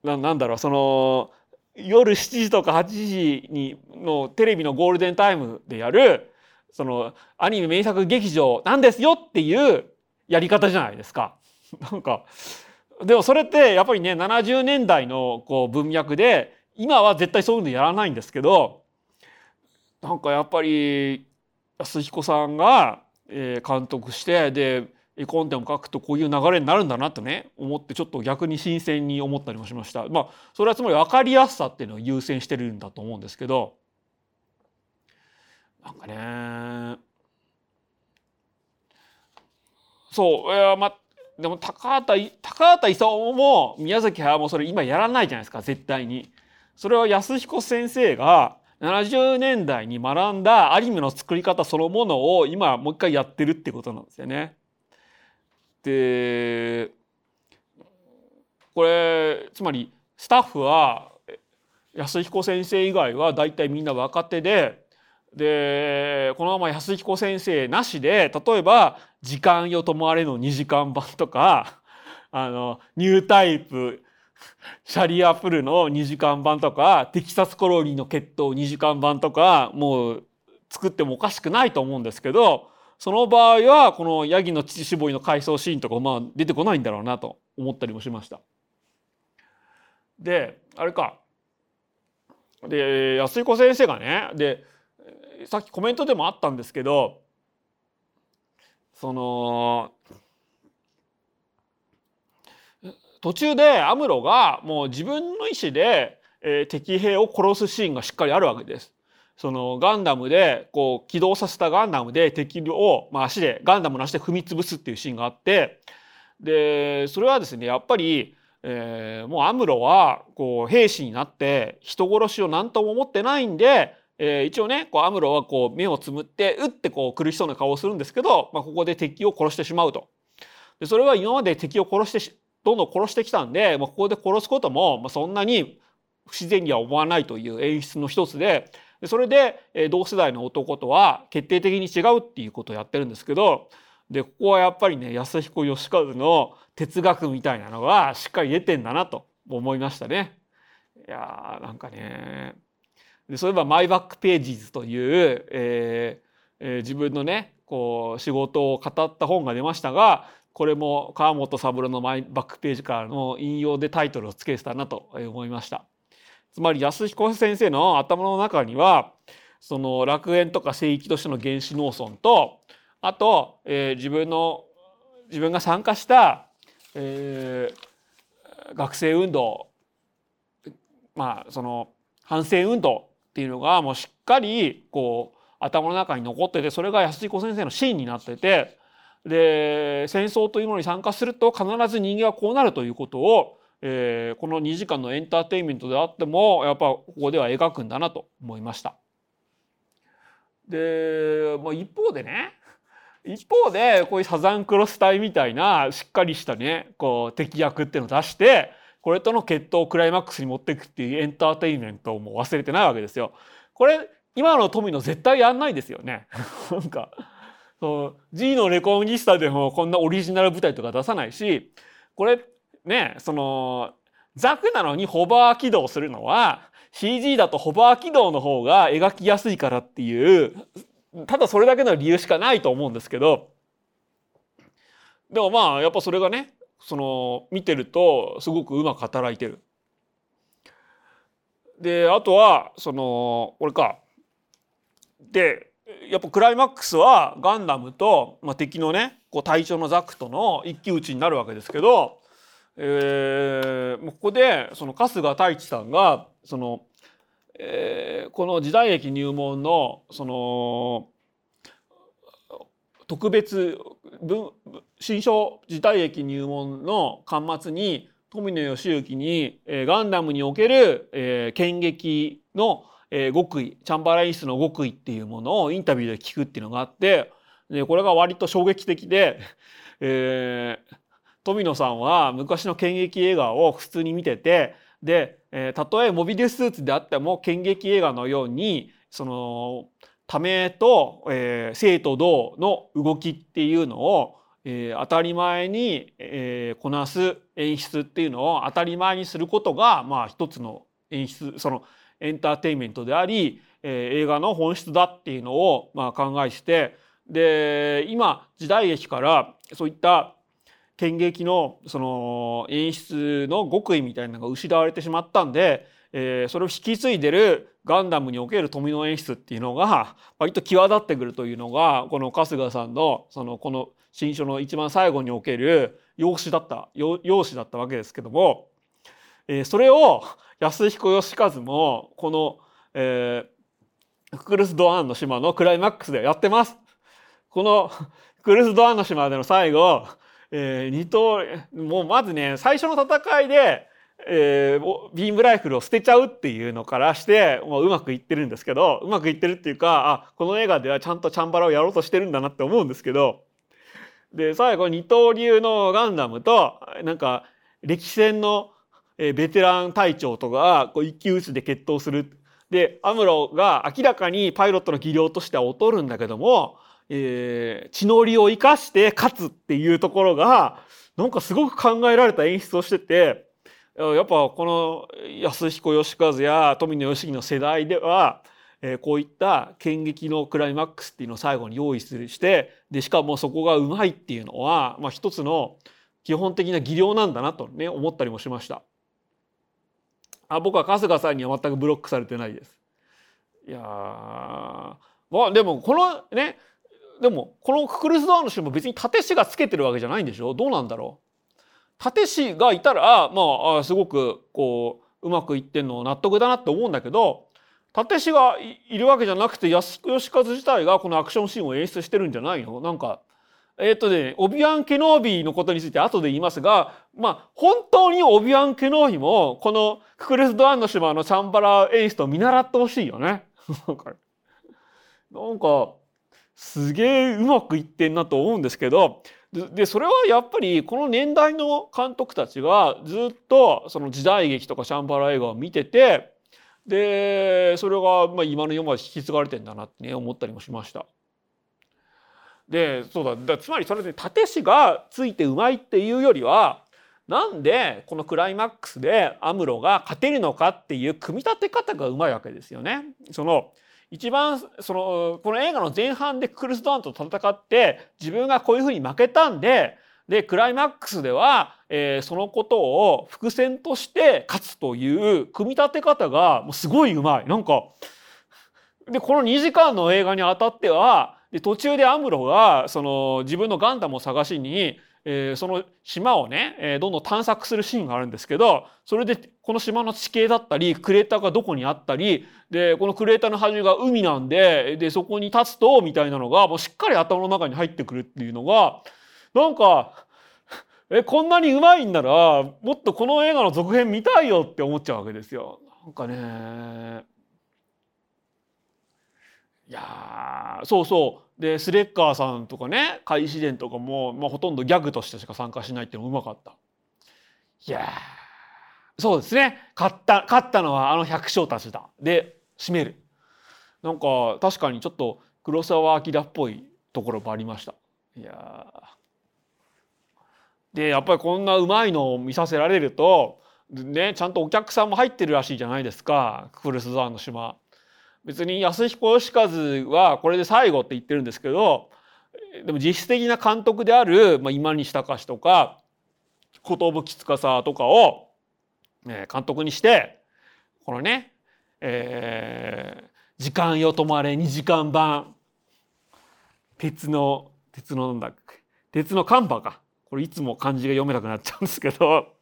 [0.03, 1.31] ー、ななんだろうその
[1.75, 6.33] 夜7時とか8時にのテレビのゴールデンタイムでやる
[6.71, 9.85] そのアニメ名作劇場なんですよっていう
[10.27, 11.35] やり方じゃないですか。
[11.91, 12.25] なんか
[13.05, 18.83] でもそれってやっぱりね70年代のこう文脈で今は絶対そういうのやらないんですけど
[20.01, 21.27] なんかやっぱり
[21.77, 30.07] 安彦さんが、監督してで絵コンテも書くとこういう流れになるんだなとね思ってちょっと逆に新鮮に思ったりもしました。
[30.07, 33.73] まあそれはつまり分かりやすさっていうのを優先してるんだと思うんですけど
[35.83, 36.97] なんかね
[40.13, 40.97] そういやまあ
[41.37, 46.31] でも高畑高畑勲も宮崎駿もそれ今やらないじゃないですか絶対に。
[46.79, 54.55] それは安彦先生が70年代に学んだアニメの作り方そのものを今もう一回やってるってことなんですよね。
[55.83, 56.91] で
[58.73, 61.11] これつまりスタッフは
[61.93, 64.85] 安彦先生以外は大体みんな若手で
[65.35, 71.81] でこのまま安彦先生なしで例えば「時間よ止まれ」の2時間版とか
[72.31, 74.01] あのニュータイプ
[74.83, 80.23] シャリアプルの2時間版とかテキサスコロニーの決闘2時間版とかもう
[80.69, 88.41] 作ってもおかしくないと思うんですけどその場合はこのヤギの乳搾りの回想シーンとかまあ出てこないんだろうなと思ったりもしました。
[90.19, 91.17] であれか
[92.67, 94.65] で安彦先生がねで
[95.45, 97.21] さっきコメントでもあったんですけど
[98.93, 99.93] その
[103.21, 108.93] 途中でアムロがもう自分の意思で、えー、敵兵を殺すシーンがしっかりあるわけです。
[109.39, 115.79] そのガンダムでこう起動させたガンダムで敵を、まあ、足でガンダムの足で踏み潰すっていうシーンがあって
[116.41, 130.09] でそれはですねやっぱり、えー、もうアムロはこう兵士になって人殺しを何とも思ってないんで、えー、一応ねこうアムロはこう目をつむってうってこう苦しそうな顔をするんですけど、まあ、ここで敵を殺してしまうと。
[130.81, 132.35] でそれは今まで敵を殺して
[132.69, 135.79] どんどん殺してきたんで、まあ、ここで殺すことも、まあ、そんなに
[136.27, 138.71] 不自然には思わないという演出の一つで
[139.05, 143.69] それで同世代の男とは決定的に違うっていうことをやってるんですけど
[144.11, 150.37] でここはやっぱりね安彦義和の哲学みたいなのがしっかり出てんだなと思いましたね。
[151.07, 152.53] いやーなんかね
[153.27, 156.29] でそういえば「マイバックページズ」という、えー
[156.59, 160.29] えー、自分のねこう仕事を語った本が出ましたが
[160.59, 165.85] これも川本三郎のマイバックページからの引用でタイトルをつけてたなと思いました。
[166.51, 169.13] つまり安彦先生の頭の中には
[169.61, 172.59] その楽園とか聖域としての原始農村と
[172.99, 174.65] あと、えー、自分の
[175.29, 176.47] 自分が参加した、
[176.93, 179.67] えー、学生運動
[181.15, 181.87] まあその
[182.21, 188.77] 反戦運動っていうのがもうしっかりこう頭の中に残っててそれが安彦先生のシーンになってて
[189.25, 198.97] で戦争というものに参加すると必ず人間はこうなるということをえー、この2時間のエンターテインメントであってもやっぱここでは描くんだなと思いました。
[200.67, 202.53] で、まあ、一方でね
[203.23, 213.33] 一方でこういうサザンクロス隊みたいなしっかりしたねこう敵役っていうのを出してこれとの決闘をクライマックスに持っていくっていうエンターテインメントをもう忘れてないわけですよ。
[213.73, 216.27] これ今の富野絶対やんないですよね。
[216.71, 217.11] なんか
[217.79, 221.71] そう G のレコンギスタでもこんなオリジナル舞台とか出さないし
[222.15, 222.39] これ
[222.85, 223.93] ねその
[224.35, 226.61] ザクなのにホバー起動するのは
[226.91, 230.53] CG だとホバー起動の方が描きやすいからっていう
[231.27, 233.49] ただそれだけの理由しかないと思うんですけど
[235.31, 239.59] でもまあやっぱそれがねその見てるとすごくうまく働いてる。
[241.79, 243.99] であとはそのこれか。
[245.19, 245.68] で
[246.09, 252.19] やっぱクライマックスはガンダムと、まあ、敵のねこう隊長のザクとの一騎打ちになるわけですけど
[252.81, 256.83] えー、ここでその春日太一さんがその、
[257.59, 261.07] えー、この時代劇入門のその
[263.05, 263.77] 特別
[264.21, 264.51] 文
[265.01, 277.31] 新書時代劇入門の巻末に富野義行に、えー、ガンダムにおける、えー、剣撃の、えー、極意チャンバラインスの極意っていうものをインタビューで聞くっていうのがあって
[277.69, 279.39] でこれが割と衝撃的で、
[280.01, 280.95] えー、
[281.43, 289.89] 富野さんは昔の剣劇映画を普通に見ててで、えー、たとえモビルスーツであっても剣劇映画のようにその
[290.27, 301.83] ためと、えー、生と動の動きっていうのを、えー、当たり前に、えー、こなす演出っていうのを当たり前にすることがまあ一つの演出その
[302.19, 306.97] エンターテインメントであり、えー、映画の本質だっていうのをまあ考えして
[307.29, 310.35] で今時代劇からそういった
[310.97, 328.67] 剣劇のその演出の極意みたいなのが失われてしまったんで、えー、それを引き継いでるガンダムにおける富の演出っていうのが割と際立ってくるというのがこの春日さんのそのこの新書の一番最後における用紙だった用紙だったわけですけども、
[329.47, 330.23] えー、それを
[330.59, 332.57] 安彦義和もこの、
[332.93, 336.77] えー、クルス・ドアンの島のクライマックスでやってます。
[337.49, 337.91] この
[338.43, 340.07] クルス・ドアンの島での最後
[340.51, 343.87] えー、二刀もうまずね最初の戦いで、
[344.27, 353.43] えー、ビームライフルを捨てちゃうっていうのからしてもううまくいってるんですけどうまくいってるっていうかあこの映画ではちゃんとチャンバラをやろうとしてるんだなって思うんですけど
[354.33, 357.43] で最後二刀流のガンダムとなんか
[357.83, 358.71] 歴戦の
[359.19, 362.31] えベテラン隊長とかこう一騎打ちで決闘する。
[362.71, 366.77] でアムロが明らかにパイロットの技量としては劣るんだけども、
[367.09, 370.79] えー、血のりを生かして勝つっていうところが
[371.17, 373.45] なんかすごく考えられた演出をしてて
[373.97, 375.07] やっぱこの
[375.41, 378.43] 安彦義和や富野義行の世代では
[378.81, 385.77] えー、こういった剣撃のクライマックスっていうのを最後に用意するしてでしかもそこがうまいっていうのは、まあ、一つの
[386.23, 388.83] 基本的な技量なんだなとね思ったりもしました。
[390.49, 392.77] あ僕は春日さんには全くブロックされてないです。
[393.67, 394.97] いやま
[395.45, 396.57] あでもこのね
[397.21, 400.53] でもこのククルス・ドアの人も別に縦師がつけてるわけじゃないんでしょ？
[400.53, 401.61] どうなんだろう？
[401.99, 407.45] 縦師がいたらまあすごくこううまくいってんの納得だなって思うんだけど
[407.95, 408.57] 立師が
[408.89, 412.81] いるわけじゃなくて安彦義和自体がこのアクションシーンを演出してるんじゃないの？
[412.81, 413.21] なんか
[413.79, 423.45] えっ、とねオビアン・ケノービーのことについて後で言いますがまあ本当にオビアン・ケノービーもこのククレス・ドアンの島のチャンバラ演出を見習ってほしいよね。
[425.31, 425.93] なんか
[426.55, 429.23] すげえうまくいってんなと思うんですけど
[429.53, 436.33] でそれはやっぱりこの年代の監督たちがずっとその時代劇とかチャンバラ映画を見てて
[436.85, 441.05] でそれがまあ今の世まで引き継がれてんだなってね思ったりもしました。
[442.69, 446.83] でそうだだつまりそれで立師がついてうまいっていうよりは
[447.27, 453.03] なんでこのクライマックスでアムロが勝てるのかっていう組み立て方がうまいわけですよね。
[453.31, 453.71] その
[454.11, 459.97] 一番そのこの映画の前半でクルス・ドアンと戦って自分がこういうふうに負けたんで
[460.27, 467.45] でクライマックスでは、えー、そのことを伏線として勝つという組み立て方がもうすごいうまい。
[467.45, 467.83] なんか
[469.07, 489.01] でこの2時間の映画にあたってはで途中でアムロがその自分のガンダムを探しに、えー、その島をね、えー、どんどん探索するシーンがあるんですけどそれでこの島の地形だったりクレーターがどこにあったりでこのクレーターの端が海なんででそこに立つとみたいなのがもうしっかり頭の中に入ってくるっていうのが
[489.55, 490.25] なんか
[491.09, 495.79] えこんなにうまいんならもっとこの映画の続編見たいよって思っちゃうわけですよ。
[496.05, 497.25] なんかね
[499.89, 501.61] いやそうそう。
[501.61, 506.77] でスレッカーさんとかね開始伝とかも、まあ、ほとんどギャグとしてしか参加しないっていうのもうまかった。
[507.87, 508.07] いや
[509.17, 509.77] そうですね。
[509.95, 512.07] 勝った勝ったのはあの百姓たちだ。
[512.21, 513.15] で締める。
[514.01, 517.95] なんか確かにちょっと黒澤明っぽいところもありました。
[518.35, 518.85] いや
[520.93, 523.59] でやっぱりこんなうまいのを見させられると
[523.89, 526.69] ねちゃんとお客さんも入ってるらしいじゃないですか。
[526.73, 527.75] クルスザーの島。
[528.45, 529.67] 別に安彦義和
[530.09, 532.09] はこれで最後って言ってるんですけど
[532.85, 535.99] でも実質的な監督である、まあ、今西隆とか
[536.87, 538.47] 寿司とかを、
[539.27, 540.39] え監督にして
[541.03, 541.51] このね、
[541.99, 545.55] えー、時間よ止まれ2時間版
[546.97, 550.01] 鉄の鉄のなんだっけ鉄のカンバか。
[550.25, 552.58] これいつも漢字が読めなくなっちゃうんですけど。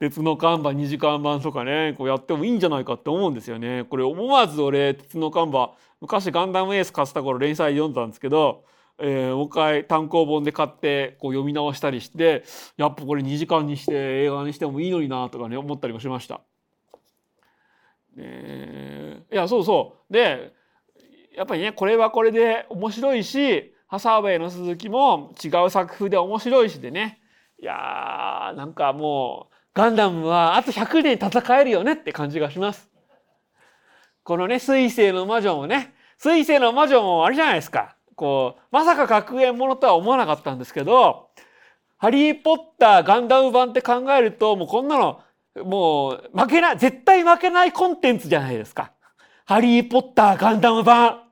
[0.00, 3.84] 鉄の看板2時間版とかねこうやってもいいんじゃないかって思うんですよね。
[3.84, 8.64] これ思わず俺鉄の看板昔ガンダムエース買った頃連載読んだんですけど、
[8.98, 12.44] えー、もう一回単行本で買ってこう読み直したりして
[12.76, 13.92] やっぱこれ2時間にして
[14.24, 16.40] 映画にしてもいいのになとかね思ったりもしました。
[18.16, 20.52] えー、いやそうそうで
[21.36, 27.20] やっぱりねこれはこれで面白いしハサウェイの鈴木も違う作風で面白いしでね
[27.60, 32.88] いやーなんかもうガンダムはあと100年戦えるよねって感じがします。
[34.22, 41.28] このね水星の魔女もね水星の魔女もあれじゃないですかこうまさか学園ものとは思わなかったんですけど
[41.98, 45.20] 「ハリー・ポッターガンダム版」って考えるともうこんなの
[45.62, 48.92] もう負けない絶対負けないコンテンツじゃないですか。
[49.44, 51.24] ハリー・ポッターガンダム版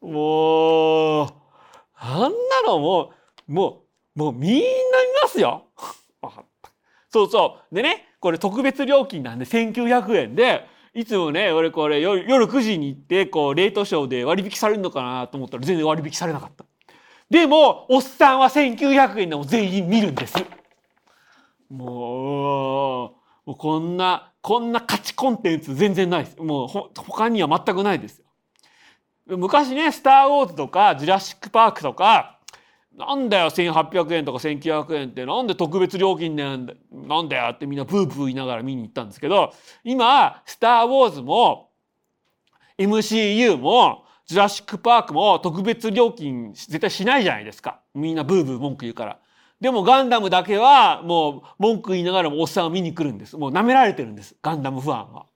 [0.00, 1.42] もう
[2.04, 2.28] あんな
[2.66, 3.12] のも
[3.48, 3.84] う、も
[4.16, 4.66] う、もうみんな見
[5.22, 5.66] ますよ。
[7.12, 7.74] そうそう。
[7.74, 16.64] でね、これ特別料金なんで1900円で、いつもね、俺これ夜9時に行って、こう、レートショーで割引されるのかなと思ったら全然割引されなかった。
[17.30, 20.36] でも、おっさんは1900円でも全員見るんです。
[21.70, 26.36] もう、もうこんな、こんな価値コンテンツ全然ないです。
[26.38, 28.26] もう他には全くないですよ。
[29.38, 32.38] 昔ね、スター・ウォーズとか、ジュラシック・パークとか、
[32.96, 41.70] なんだよ1800円とか1900円ってなんで特別料金なんだなんだよってみんなブーブー言いながら見に行ったんですけど今「スター・ウォーズ」も
[42.78, 49.18] MCU もジュラシック・パークも特別料金絶対しないじゃないですかみんなブーブー文句言うから。
[49.60, 53.36] でもガンダムだけはもう文句言いながらもおっさんを見に来るんです。
[53.36, 54.34] もう舐められてるんです。
[54.42, 55.26] ガンダムファンは。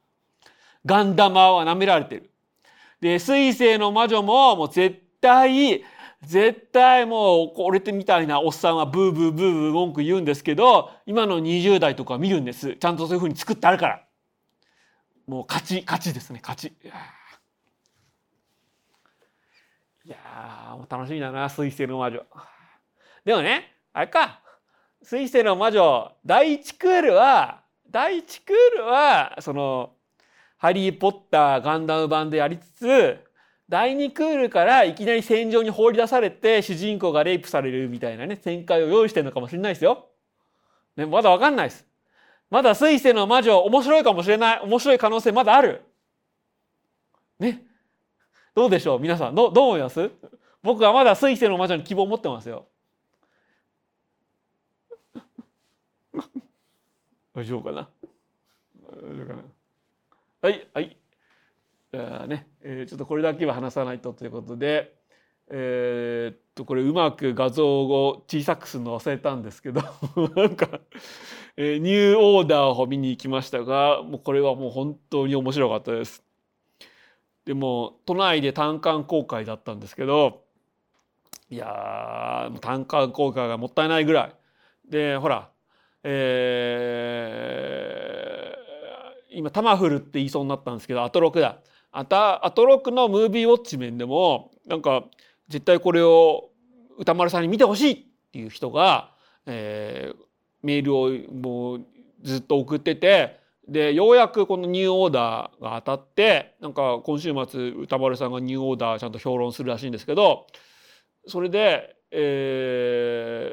[0.85, 2.31] ガンダマーは舐められてる。
[3.01, 5.85] で、水星の魔女ももう絶対
[6.27, 12.77] 絶対もう俺みたいなおっさんはブーブーブーブー文句言うんですけど今の20代とか見るんです。
[12.77, 14.03] ちゃんとそういうふうに作ってあるから。
[15.27, 16.75] もう勝ち勝ちですね勝ち。
[20.05, 20.77] いやー。
[20.77, 22.21] もう楽しみだな水星の魔女。
[23.25, 24.41] でもねあれか。
[25.03, 29.93] 水星の魔女第1クールは第1クールはその
[30.59, 33.25] 「ハリー・ポッター」ガンダム版でやりつつ
[33.69, 40.09] 第2クールからいきなり戦場に放り出されて主人公がレイプされるみたいなね展開を用意してるのかもしれないですよ。
[40.97, 41.85] ね、まだわかんないです。
[42.49, 44.61] まだ水星の魔女面白いかもしれない。
[44.61, 45.83] 面白い可能性まだある。
[47.41, 47.65] ね。
[48.55, 49.35] どうでしょう皆さん。
[49.35, 50.11] どどう思います？
[50.63, 52.67] 僕はまだ水星の魔女に希望を持ってますよ。
[57.35, 57.89] 大丈夫かな？
[58.91, 59.43] 大丈夫かな？
[60.43, 60.97] はい、はい。
[62.27, 64.95] ね、えー、ちょっとこれだけは話さないとということで、
[65.49, 69.83] えー、っとこれうまく画像を小さくするの忘れたんですけど
[70.37, 70.81] なんか、
[71.57, 76.25] えー、ニューオーダーを見に行きましたがもうこれはもう本当に面白かったです。
[77.45, 80.43] でも都内で単館公開だったんですけど
[81.49, 84.35] いや単館公開がもったいないぐらい
[84.91, 85.51] でほら
[86.09, 91.59] えー、今タマフルって言いそうになったんですけどアトロクだ
[91.99, 95.05] あたアトロクのムービーウォッチ面でもなんか
[95.49, 96.51] 絶対これを
[96.99, 97.97] 歌丸さんに見てほしいっ
[98.33, 99.15] ていう人が、
[99.47, 100.17] えー、
[100.63, 101.87] メールをもう
[102.23, 110.49] ずっと送っててでようやくこのニューオーダーが当たってなんか今週末歌丸さんがニューオーダーちゃんと評論するらしいんですけど
[111.27, 113.53] それで、え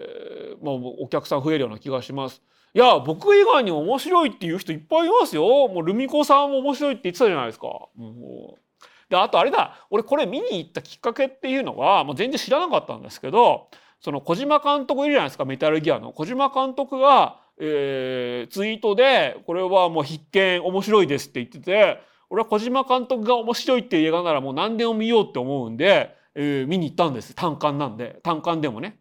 [0.62, 2.42] ー、まあお客さん増えるような気がします。
[2.76, 5.44] いや僕以外に面白いっていう人いっぱいいますよ。
[5.68, 7.68] もうルミ子さんも面白いって言ってたじゃないですか。
[7.68, 8.60] もう。
[9.10, 9.86] であとあれだ。
[9.92, 13.70] 俺これ見に行ったきっかけっていうのはもう全然知らなかったんですけど
[14.00, 16.14] その小島監督いるじゃないですかメタルギアの。
[16.14, 22.00] 小島監督が、えー、ツイートでこれはもう必見面白いですって言ってて
[22.32, 27.36] 俺は小島監督が面白いっていう映画ならもう何でも見ようって思うんで、えー、見に行ったんです。
[27.36, 28.20] 単館なんで。
[28.24, 28.98] 単館でもね。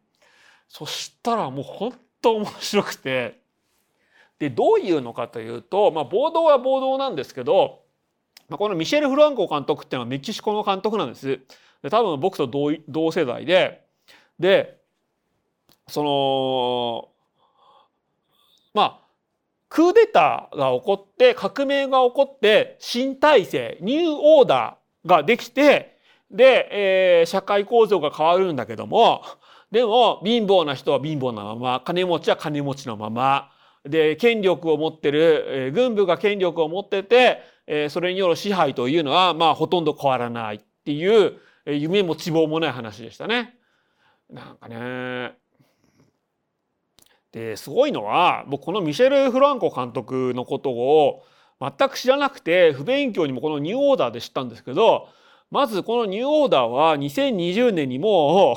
[0.69, 3.42] そしたらもうほんと面白くて。
[4.43, 7.83] でどういうのかというと、まあ、暴動は暴動なんですけど、
[8.49, 11.39] まあ、このミシェル・フランコ監督っていうのはメキシコの監督なんです。
[11.81, 12.51] で多分僕と
[12.89, 13.85] 同世代で
[14.41, 14.81] で
[15.87, 17.09] その
[18.75, 19.01] まあ
[19.69, 26.01] クーデターが起こって革命が起こって新体制ニューオーダーができて
[26.33, 29.23] で、えー、社会構造が変わるんだけども
[29.71, 33.52] でも貧乏な人は貧乏なまま金持ちは金持ちのまま
[33.85, 43.57] で権力を持ってる、えー、軍部が権力を持ってて、えー、それによる支配というのはまあほとんど変わらないっていう、えー、夢も希望もない話でしたね。
[44.31, 45.33] なんかね
[47.33, 51.23] ですごいのは僕このミシェル・フランコ監督のことを
[51.61, 55.09] 全く知らなくて不勉強にもこのニューオーダーで知ったんですけど
[55.53, 58.57] まずこのニューオーダーは2020年にも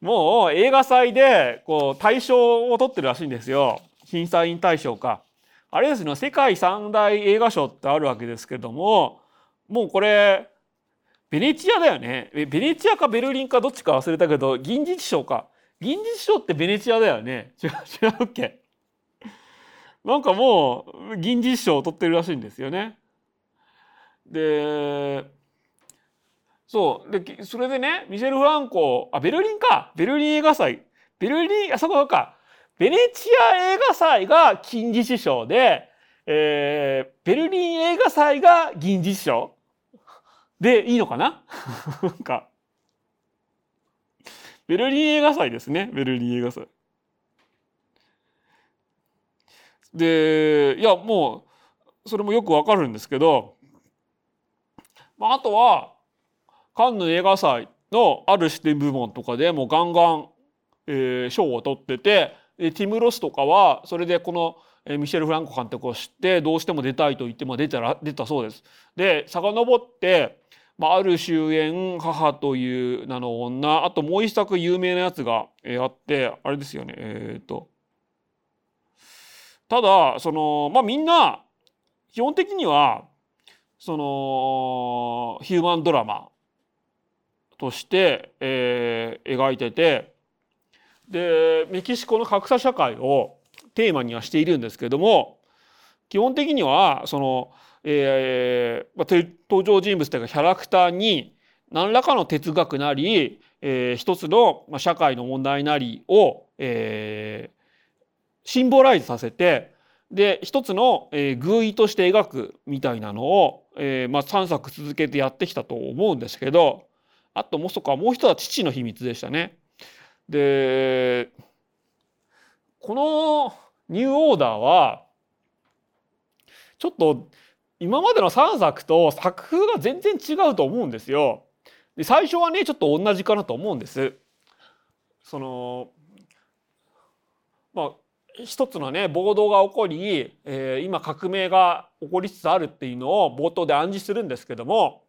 [0.00, 3.80] う もう映画祭でこう大賞を取ってるらしいんですよ。
[4.04, 5.22] 審査員大賞か。
[5.70, 9.20] あれですね、世界三大映画賞ってあるわけですけども、
[9.68, 10.48] もうこれ、
[11.30, 12.32] ベネチアだよね。
[12.34, 15.46] ベネチアかベルリンかどっちか忘れたけど、銀次賞か。
[15.80, 17.54] 銀次賞ってベネチアだよね。
[17.62, 18.58] 違う、違うっけ
[20.04, 22.98] なんかもう、銀次賞を取ってるらしいんですよね。
[24.26, 25.24] で、
[26.72, 27.10] そう。
[27.10, 29.92] でそれでねミシェル・フランコあベルリンか。
[29.94, 30.82] ベルリン映画祭。
[31.18, 32.38] ベルリンあそこか
[32.78, 35.90] ベネチア映画祭が金獅子賞で、
[36.24, 39.54] えー、ベルリン映画祭が銀獅子賞
[40.62, 41.44] でいいのかな？
[42.24, 42.48] か。
[44.66, 45.90] ベルリン映画祭ですね。
[45.92, 46.66] ベルリン映画祭。
[49.92, 51.44] でいやも
[52.06, 53.56] うそれもよくわかるんですけど、
[55.18, 55.91] まあ、あとは
[56.74, 60.28] カンヌ映画祭のある視点部門とかでもうガンガン、
[60.86, 68.64] えー、賞を取っててティム・ロスとかはそれでこのえミシェル・フランコ監督を知ってどうしても出たいと言っても出たら出たそうです。
[68.96, 70.42] で遡って
[70.78, 77.68] まあ、ある終焉母という名の女あともう一作有名なやつが、えー、あってあれですよねえっ、と
[79.68, 81.44] ただそのまあみんな
[82.10, 83.04] 基本的には
[83.78, 86.31] そのヒューマンドラマ
[87.62, 90.16] として、えー、描いてて
[91.08, 93.36] でメキシコの格差社会を
[93.74, 95.38] テーマにはしているんですけども
[96.08, 97.52] 基本的にはその、
[97.84, 101.36] えーまあ、登場人物というかキャラクターに
[101.70, 109.72] 何らかの哲学なり、えー、一つの、まあ、社会の問題なりを、えー、シンボライズさせて
[110.10, 116.90] で一つの、えー、偶意として描くみたいなのを、えーまあ、3作続けてやってきたと思うんですけど
[117.34, 119.58] あともうそかもう一つは父の秘密でしたね。
[120.28, 121.30] で
[122.78, 123.54] この
[123.88, 125.04] ニューオーダーは
[126.78, 127.28] ちょっと
[127.78, 131.44] 今までの3作と作風が全然違うと思うんですよ。
[131.96, 134.14] で最初はねちょっと同じかなと思うんです。
[135.22, 135.90] その
[137.72, 137.92] まあ
[138.44, 145.02] 一つのね暴動が起こり、えー、今革命が起こりつつあるっていうのを冒頭で暗示するんですけども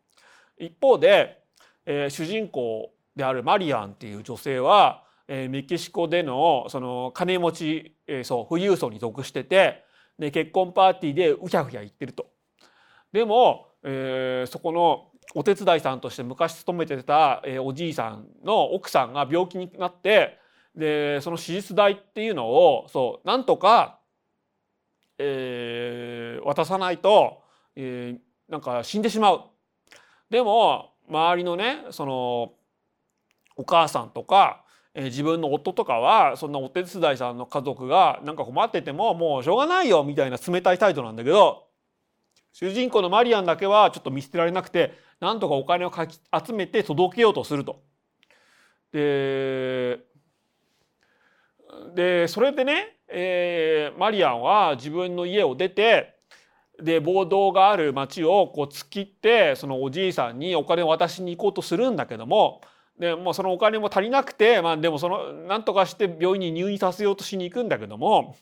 [0.58, 1.43] 一方で、
[1.86, 9.84] えー、主人公であるマリアンっていう女性は、えー、メキシコでのその金持ち、えー、そう富裕層に属してて
[10.18, 12.28] で結婚パーティーでうひゃうひゃ言ってると。
[13.12, 20.40] でも、えー、そこのお手伝いさんとして昔勤めてた、えー、おじいさんの奥さんが病気になって
[20.76, 24.00] でその手術代っていうのをそうなんとか、
[25.18, 27.44] えー、渡さないと、
[27.76, 29.42] えー、なんか死んでしまう。
[30.30, 32.54] でも周りのねその
[33.56, 41.68] お母さんとか、えー、自分の夫とかはそんなお手伝いさんの家族がなんか困っててももうしょうがないよみたいな冷たい態度なんだけど
[42.52, 47.82] 主人公のマリアンだけはちょっと見捨てられなくてなんとかお金をかき集めて届けようとすると。
[48.92, 50.00] で
[51.96, 56.16] でそれでね、えー、マリアンは自分の家を出て
[56.82, 62.62] で暴動がある町をこう突っ切ってそのおじいさんにお金を渡しに行こうとするんだけども
[63.00, 68.36] でもうそのお金も足りなくて、まあ、でもそのなんとかして病院に入院させようとしに行くんだけども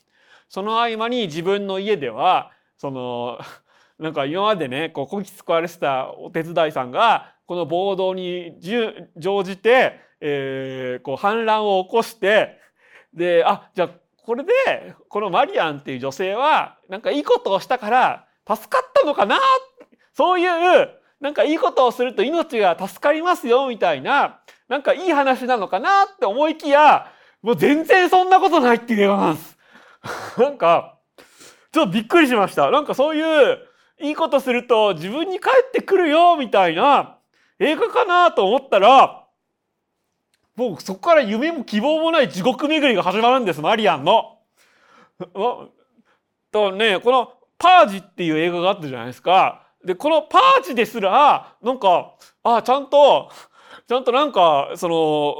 [0.48, 3.38] その合間に自分の家ではその
[3.98, 8.58] なんか今までねこうこき使われてたお手伝いさんがこの暴動に
[9.16, 12.58] 乗じて、えー、こう反乱を起こして
[13.14, 13.90] であじゃあ
[14.24, 19.38] これでこのマリアンっていう女性はなんかいいことをしたから助かったのかな
[20.14, 27.12] そういうなんかいいことをすると命が助かりますよみたいななんかいい話なのかなって思いきや
[27.42, 29.58] もう全然そんなことないっていう映画なんです。
[30.38, 30.98] なんか
[31.72, 32.70] ちょっとびっくりしました。
[32.70, 33.58] なんかそういう
[34.00, 37.18] いいことすると自分に返ってくるよみたいな
[37.58, 39.21] 映画かなと思ったら
[40.56, 44.38] もうそこから夢も希望もない地獄巡りが始まるんですマリアンの。
[46.50, 49.66] とねこの「パージ」っていう映画があったじゃないですか。
[49.84, 53.30] でこの「パージ」ですらなんかあちゃんと
[53.88, 55.36] ちゃんとなんかその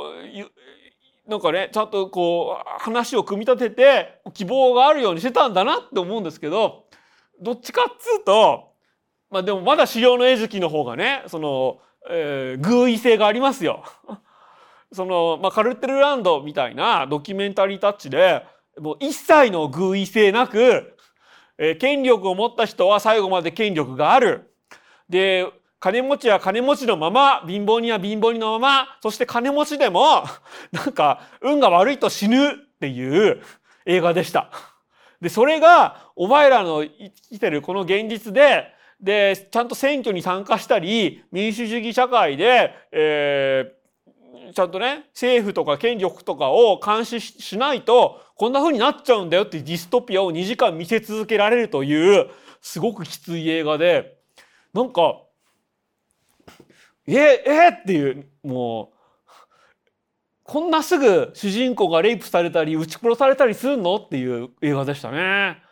[1.27, 6.87] なんかねちゃんとこう話を組み立てて希望があるようにしてたんだなって思うんですけど
[7.41, 8.73] どっちかっつうと
[9.31, 11.79] まあでもまだ狩猟の餌食の方がねその、
[12.11, 13.85] えー、偶意性がありますよ。
[14.93, 18.45] その、まあ、カルテルランドみたいなドキュメンタリータッチで
[18.79, 20.97] もう一切の偶意性なく、
[21.59, 24.55] えー、権力を持った人は最後まで権力がある。
[25.09, 25.47] で
[25.81, 30.23] 金持ちは金持ちのまま貧乏人は貧乏人のままそして金持ちでも
[30.71, 33.43] なんか運が悪いと死ぬっていう
[33.85, 34.51] 映画でした。
[35.21, 43.82] でそれがお前らの生きてるこの現実ででちゃんと選挙に参加したり民主主義社会で、えー
[44.53, 52.29] ちゃんとね政府とか権力とかを監視しないとこんな風になっちゃうんだよっていうディストピアを2時間見せ続けられるという
[52.61, 54.19] すごくきつい映画で
[54.73, 55.23] なんか
[57.07, 58.97] ええっていうもう
[60.45, 65.63] こんなすぐ主人公がレイプされたり撃ち殺されたりするのっていう映画でしたね。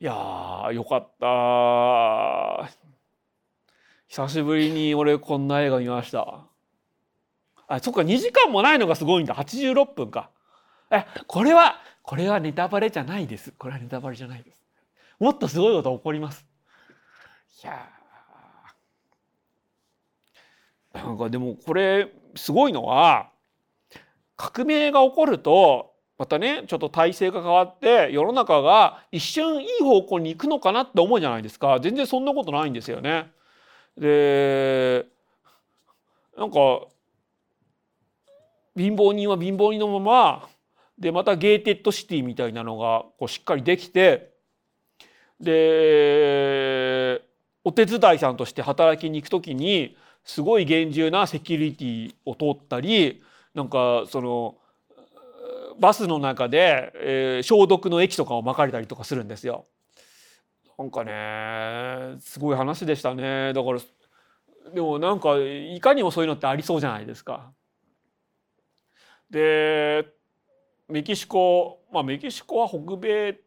[0.00, 2.70] いやーよかった
[4.08, 6.49] 久しぶりに俺こんな映画見ました。
[7.70, 9.34] あそっか2時間もないのがすごいんだ。
[9.36, 10.30] 86分か。
[10.90, 13.52] えこれはこれはネタバレじゃないです。
[13.56, 14.60] これはネタバレじゃないです。
[15.20, 16.44] もっとすごいこと起こります。
[17.62, 17.88] いや
[20.92, 23.30] なんかでもこれすごいのは
[24.36, 31.78] 革命が起こるとまたねちょっと体制が変わって世の中が一瞬いい方向に行くのかなって思うじゃないですか。
[31.80, 33.30] 全然そんなことないんですよね。
[33.96, 35.06] で
[36.36, 36.88] なんか
[38.76, 40.48] 貧乏人は貧乏人のまま
[40.98, 44.30] でまたゲーテッドシティみたいなのがこうしっかりできて
[45.40, 47.22] で
[47.64, 53.22] お手伝いさんとして働きに行く時にすごい厳重なセキュリティを通ったり
[53.54, 54.56] なんかその
[55.78, 59.64] バスの中で、えー、消毒の液とかをまかれたりとかするんですよ。
[60.78, 63.80] なんかねすごい話でしたねだから
[64.72, 67.52] でもなんかいかにもそういうのってありそうじゃないですか。
[69.30, 70.06] で
[70.88, 73.38] メキシコまあメキシコは北米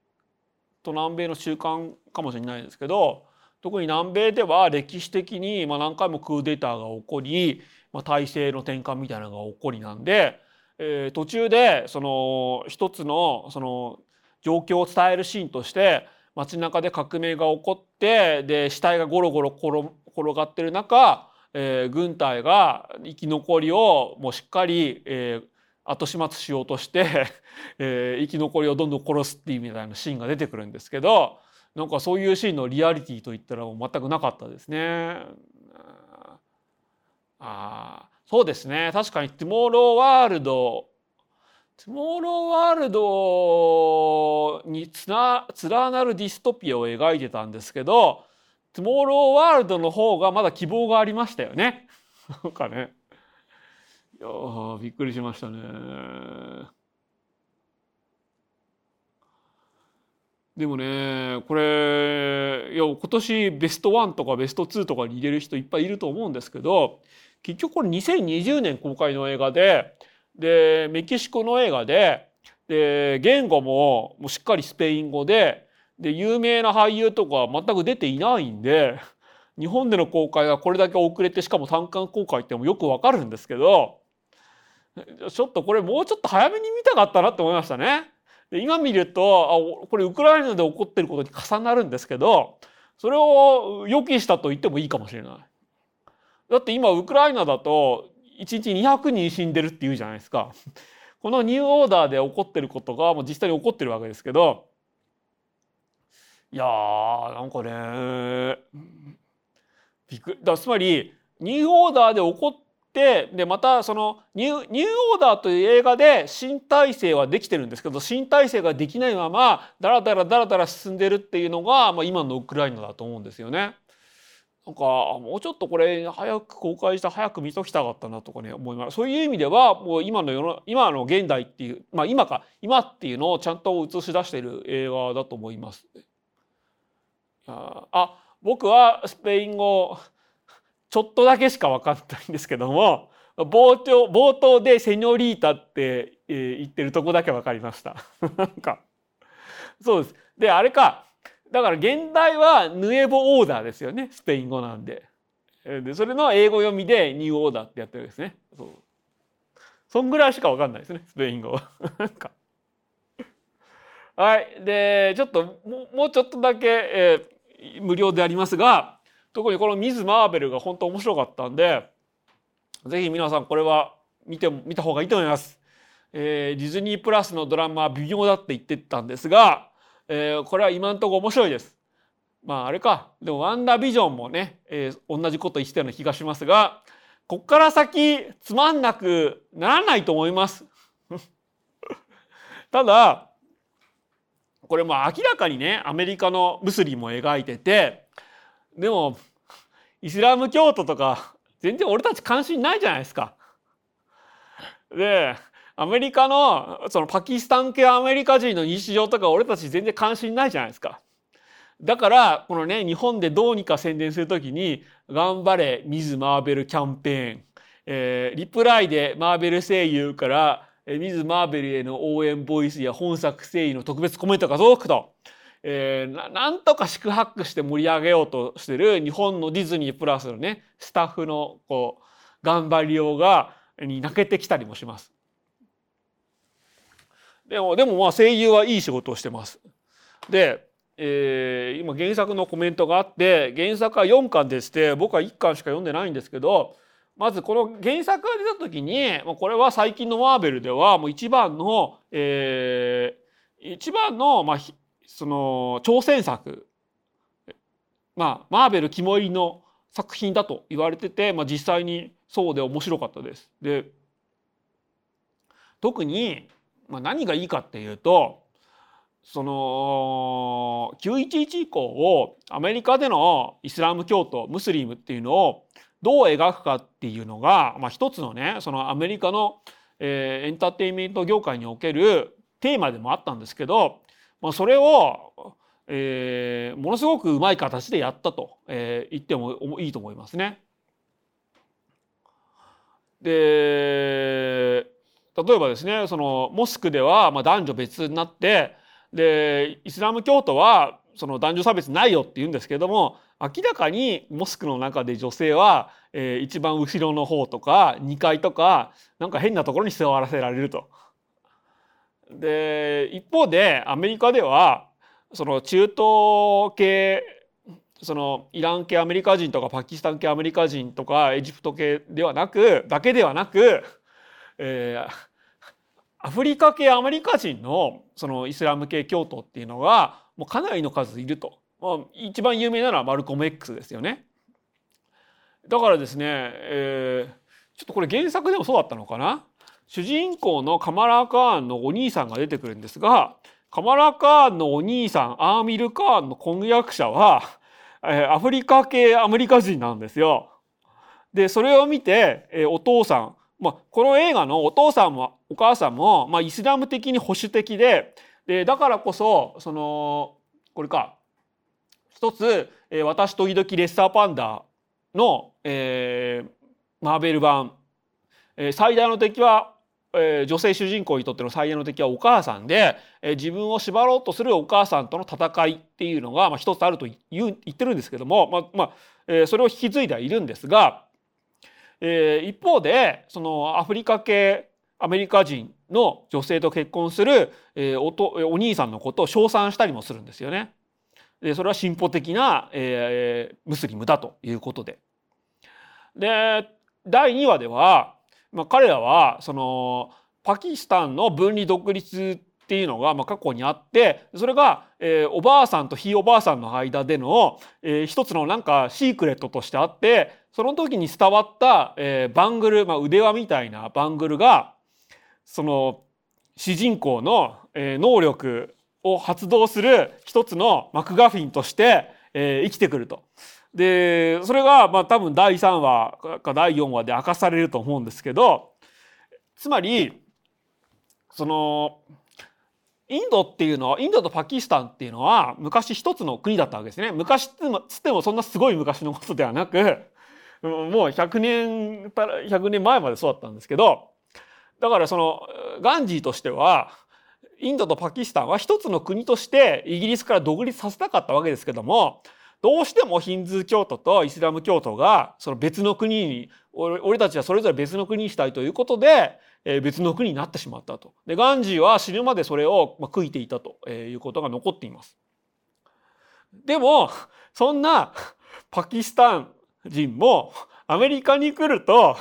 [0.81, 3.25] と南米の中間かもしれないですけど
[3.61, 7.61] 特に南米では歴史的にまあ何回もクーデターが起こり、
[7.91, 10.39] まあ、体制の転換みたいなのが起こりなんで、
[10.77, 13.99] えー、途中でその一つのその
[14.41, 16.05] 状況を伝えるシーンとして
[16.36, 25.53] 街中で革命が起こってで死体がゴロゴロ転がってる中、えー、軍隊が生き残りをもうしっかり、えー、
[25.86, 27.27] 後始末しようとして、
[27.77, 31.39] えー、生き残りをどんどん殺すっていうみたいなシーンが出てくるんですけど
[31.75, 35.21] なんかそういうシーンのリアリティといったらもう全くなかったですね。
[37.39, 40.88] あそうですね確かに「トゥモローワールド」
[41.75, 48.25] トゥモローワールドにつな連なるディストピアを描いてたんですけど
[48.71, 51.88] トゥモローワールドの方がまだ希望がありましたよね。
[52.43, 52.93] なんかね。
[54.24, 55.59] いやびっくりしましたね。
[60.55, 67.01] でもねこれいや今年ベスト1とかベスト2とかに入れる人いっぱいいると思うんですけど
[67.41, 69.97] 結局これ2020年公開の映画で
[70.39, 72.30] でメキシコの映画で
[72.69, 75.67] で言語ももうしっかりスペイン語で
[75.99, 79.01] で有名な俳優とか全く出ていないんで
[79.59, 84.03] 日本での公開がこれだけ遅れてしかも単館公開ってもよくわかるんですけど
[85.29, 88.11] ちょっとこれもうちょっと早めに見たかったなって思いましたね。
[88.51, 92.59] で今見るとあこれウクライナで起こってることに重なるんですけど
[92.97, 95.37] それを予期したと言ってもいいかもしれない。
[96.49, 100.51] だって今ウクライナだと1日200人死んでるっていうじゃないですか。
[101.23, 104.65] このニューオーダーで起こってることがもう実際に起こってるわけですけど
[106.51, 108.57] いやーなんかね
[110.09, 112.62] びっくだつまりニューオーダーで起こっ
[112.93, 123.75] ででまたそのニュー「ニューオーダー」という映画で新体制はできてるんですけど新体制ができないままダラダラダラダラ進んでるっていうのが、まあ、今のウクライナだと思うんですよね。
[124.65, 135.85] なんかもうちょっとこれ早く公開して早く見ときたかったなとかね思いますそういう意味ではもう今の世の今の現代っていうまあ今か今っていうのをちゃんと映し出している映画だと思います。
[137.45, 139.97] あ僕はスペイン語
[140.93, 147.95] ちょっとだけしか分かんないんですけども冒頭冒頭で「セニョリータ」って言ってるとこだけ分かりました。
[148.37, 148.79] なんか
[149.81, 150.15] そうです。
[150.37, 151.05] であれか
[151.49, 155.03] だから現代はヌエボオーダーですよねスペイン語なんで。
[155.65, 158.35] でそれの英語読みでニューオーダーってやってるんですね。
[158.55, 158.69] そう
[159.87, 161.71] そんぐらいしか分かんないですねスペイン語は。
[161.97, 162.29] なんか
[164.15, 164.61] はい。
[164.63, 168.99] で、ちょっと、もう、もうちょっとだけ、えー、無料でありますが、
[169.34, 171.89] 特にこのミズ・マーベルが本当面白かったんで
[172.86, 173.93] 是非皆さんこれは
[174.25, 175.59] 見て見た方がいいと思います。
[176.13, 179.69] えー、ディズニープラスのドラマは微妙だって言ってたんですが、
[180.07, 181.75] えー、これは今んとこ面白いです。
[182.45, 186.84] まああれかでもワンダービジョンもね、えー、同じこと言ってたような気がしますが
[187.25, 190.65] こっから先つまんなくならないと思います。
[192.69, 193.29] ただ
[194.67, 198.03] これも明らかにねアメリカのムスリムを描いてて
[198.78, 199.17] でも
[200.01, 203.36] イスラム教徒とか全然俺たち関心ないじゃないですか。
[204.95, 205.36] で
[205.76, 211.01] アメリカのそのパキスタン系アメリカ人の日常とか俺たち全然関心ないじゃないですか。
[211.82, 217.43] だからこのね日本でどうにか宣伝する時に「頑張れミズ・マーベルキャンペーン」
[217.86, 225.13] えー、リプライでマーベル声優からミズ・マーベルへの応援ボイスや本作声優の特別コメントが届くと。
[225.64, 232.03] えー、なんとか宿泊して盛り上げようとしてる日本のディズニープラスのねスタッフのこう
[232.45, 235.14] 頑張りようがに泣けてきたりもします。
[237.47, 239.59] でもでもまあ声優はいい仕事をしてます。
[240.30, 246.76] で、えー、今原作のコメントがあって原作は4巻でして僕は1巻しか読んでないんですけど
[247.18, 254.57] まずこの原作が出た時にこれは最近のマーベルではもう一番の、えー、一番の、まあ、
[255.16, 256.66] その挑戦作
[258.16, 259.61] まあマーベル肝入りの
[259.91, 263.47] 作品だと言われてて、まあ、実際にそうで面白かったです。
[263.61, 263.91] で
[265.82, 266.49] 特に、
[266.88, 268.41] まあ、何がいいかっていうと
[269.24, 275.66] その911以降をアメリカでのイスラム教徒ムスリムっていうのを
[276.01, 279.57] どう描くかっていうのが、まあ、一つのねそのアメリカの、
[279.99, 284.03] えー、エンターテインメント業界におけるテーマでもあったんですけど、
[284.43, 285.55] まあ、それを
[285.87, 290.59] えー、ものすごくうまい形でやったと、えー、言ってもいいと思いますね。
[293.21, 293.31] で
[295.35, 298.75] 例えばですねそのモスクではまあ男女別になって
[299.13, 310.89] でイスラム教徒はその男女差別ないよって言うんですけども明らかにモスクの中で女性は、えー、一番後ろの方とか2階とかなんか変なところに座らせられると。
[312.39, 314.89] で一方でアメリカでは
[315.34, 317.23] その中東系
[318.01, 323.84] そのイラン系アメリカ人とかパキスタン系アメリカ人とかエジプト系ではなくだけではなく、
[324.57, 325.07] えー、
[326.19, 334.25] アフリカ系アメリカ人のそのイスラム系教徒っていうのがもうかなりの数いると、まあ、一番有名なのはマルコム X ですよね。
[335.67, 339.45] だからですね、えー、ちょっとこれ原作でもそうだったのかな？
[339.93, 343.35] 主人公のカマラ・カーンのお兄さんが出てくるんですが
[343.69, 347.43] カマラ・カーンのお兄さんアーミル・カーンの婚約者は、
[348.03, 350.49] え、アフリカ系アメリカ人なんですよ。
[351.31, 358.15] でそれを見て、え、お父さん、まあ、この映画のお父さんもお母さんも、まあ、イスラム的に保守的で
[358.47, 360.37] でだからこそその
[360.73, 361.13] これか
[362.09, 364.63] 一つ、えー、私時々レッサーパンダ
[365.13, 366.49] の、えー、
[366.99, 367.73] マーベル版、
[368.57, 369.72] え、最大の敵は
[370.16, 378.91] えー、女性主人公にとっての最大の敵はお母さんで、えー、自分を縛ろうとするお母さんとの戦いっていうのが、まあ、一つあると言言ってるんですけども、まあまあ
[379.28, 381.05] えー、それを引き継いではいるんですが、
[382.01, 390.74] えー、一方でそのアフリカ系アメリカ人の女性と結婚する、えー、おとお兄さんのことを称賛したりもするんですよね。
[391.41, 394.99] でそれは進歩的な、えー、ムスリムだということで。
[396.16, 396.70] で
[397.05, 398.16] 第2話では
[398.54, 400.12] まあ、彼らはその
[400.43, 414.76] パキスタンの分離独立っていうのがま過去にあってそれが、え、おばあさんとひいおばあさんの間での、え、一つのなんかシークレットとしてあってその時に伝わった、え、バングル、ま、腕輪みたいなバングルが
[415.45, 416.01] その
[416.56, 423.24] 主人公の、え、能力を発動する一つのマクガフィンとして、え、生きてくると。
[423.74, 428.71] でそれがまあ多分第3話か第4話で明かされると思うんですけど
[429.55, 430.21] つまり
[431.32, 431.99] その
[433.09, 437.11] インドっていうのはインドとパキスタンっていうのは昔一つの国だったわけですね。
[437.11, 439.78] 昔つってもそんなすごい昔のことではなく
[440.61, 444.11] もう100年100年前までそうだったんですけど
[444.80, 445.41] だからその
[445.82, 446.91] ガンジーとしては
[447.59, 452.24] インドとパキスタンは一つの国としてイギリスから独立させたかったわけですけども
[452.64, 461.14] どうしてもヒンズー教徒とイスラム教徒がその別の国に俺たちはそれぞれ別の国にしたいということで、え別の国になってしまったと。
[461.28, 465.18] でガンジーは死ぬまでそれをま悔いていたということが残っています。
[466.66, 467.09] でも
[467.53, 468.14] そんな
[468.72, 469.51] パキスタン
[469.86, 470.53] 人も
[470.88, 472.16] アメリカに来ると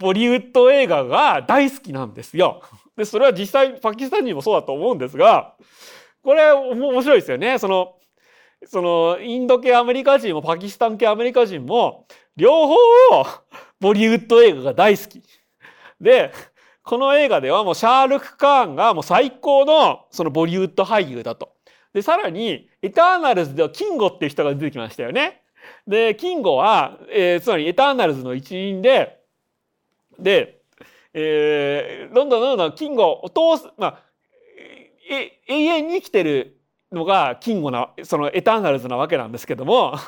[0.00, 2.62] ボリウッド映画が大好きなんですよ。
[2.96, 5.54] でそれは実際パキスタン人もそうだと思うんですが
[6.24, 7.60] これ面白いですよね。
[7.60, 7.94] その
[8.66, 12.06] そのインド系アメリカ人もパキスタン系アメリカ人も
[12.36, 12.76] 両方を
[13.80, 15.22] ボリウッド映画が大好き。
[16.00, 16.32] で
[16.82, 21.54] この映画ではもうシャールク・カーンがもう最高のそのボリウッド俳優だと。
[21.92, 25.42] でさらにエターナルズではキンゴっていう人が出てきましたよね。
[25.86, 29.20] でキンゴは、えー、つまりエターナルズの一員で
[30.18, 30.60] で、
[31.14, 34.02] えー、どんどんどんどんキンゴお父まあ
[35.10, 36.58] え永遠に生きてる
[36.92, 39.98] のがキンゴなそのエターナルズなわけなんですけども、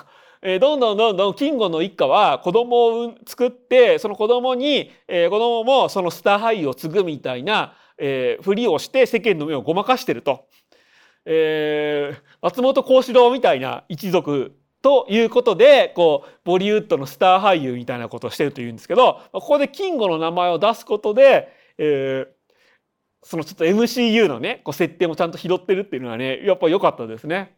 [0.43, 10.49] えー、どんどんどんどんキンゴの一家は子供を作ってその子供に、えー、子供もそのスター俳優を継ぐみたいな、えー、ふりをして世間の目をごまかしてると。
[11.29, 21.49] えー、松本幸四郎みたいな一族ということでこうボリウッドのスター俳優みたいなことをしてるというんですけどここでキンゴの名前を出すことで、
[21.79, 22.29] えー、
[23.23, 27.57] そのちょっと MCU のねこう設定もちゃんと拾ってるっていうのはねやっぱ良かったですね。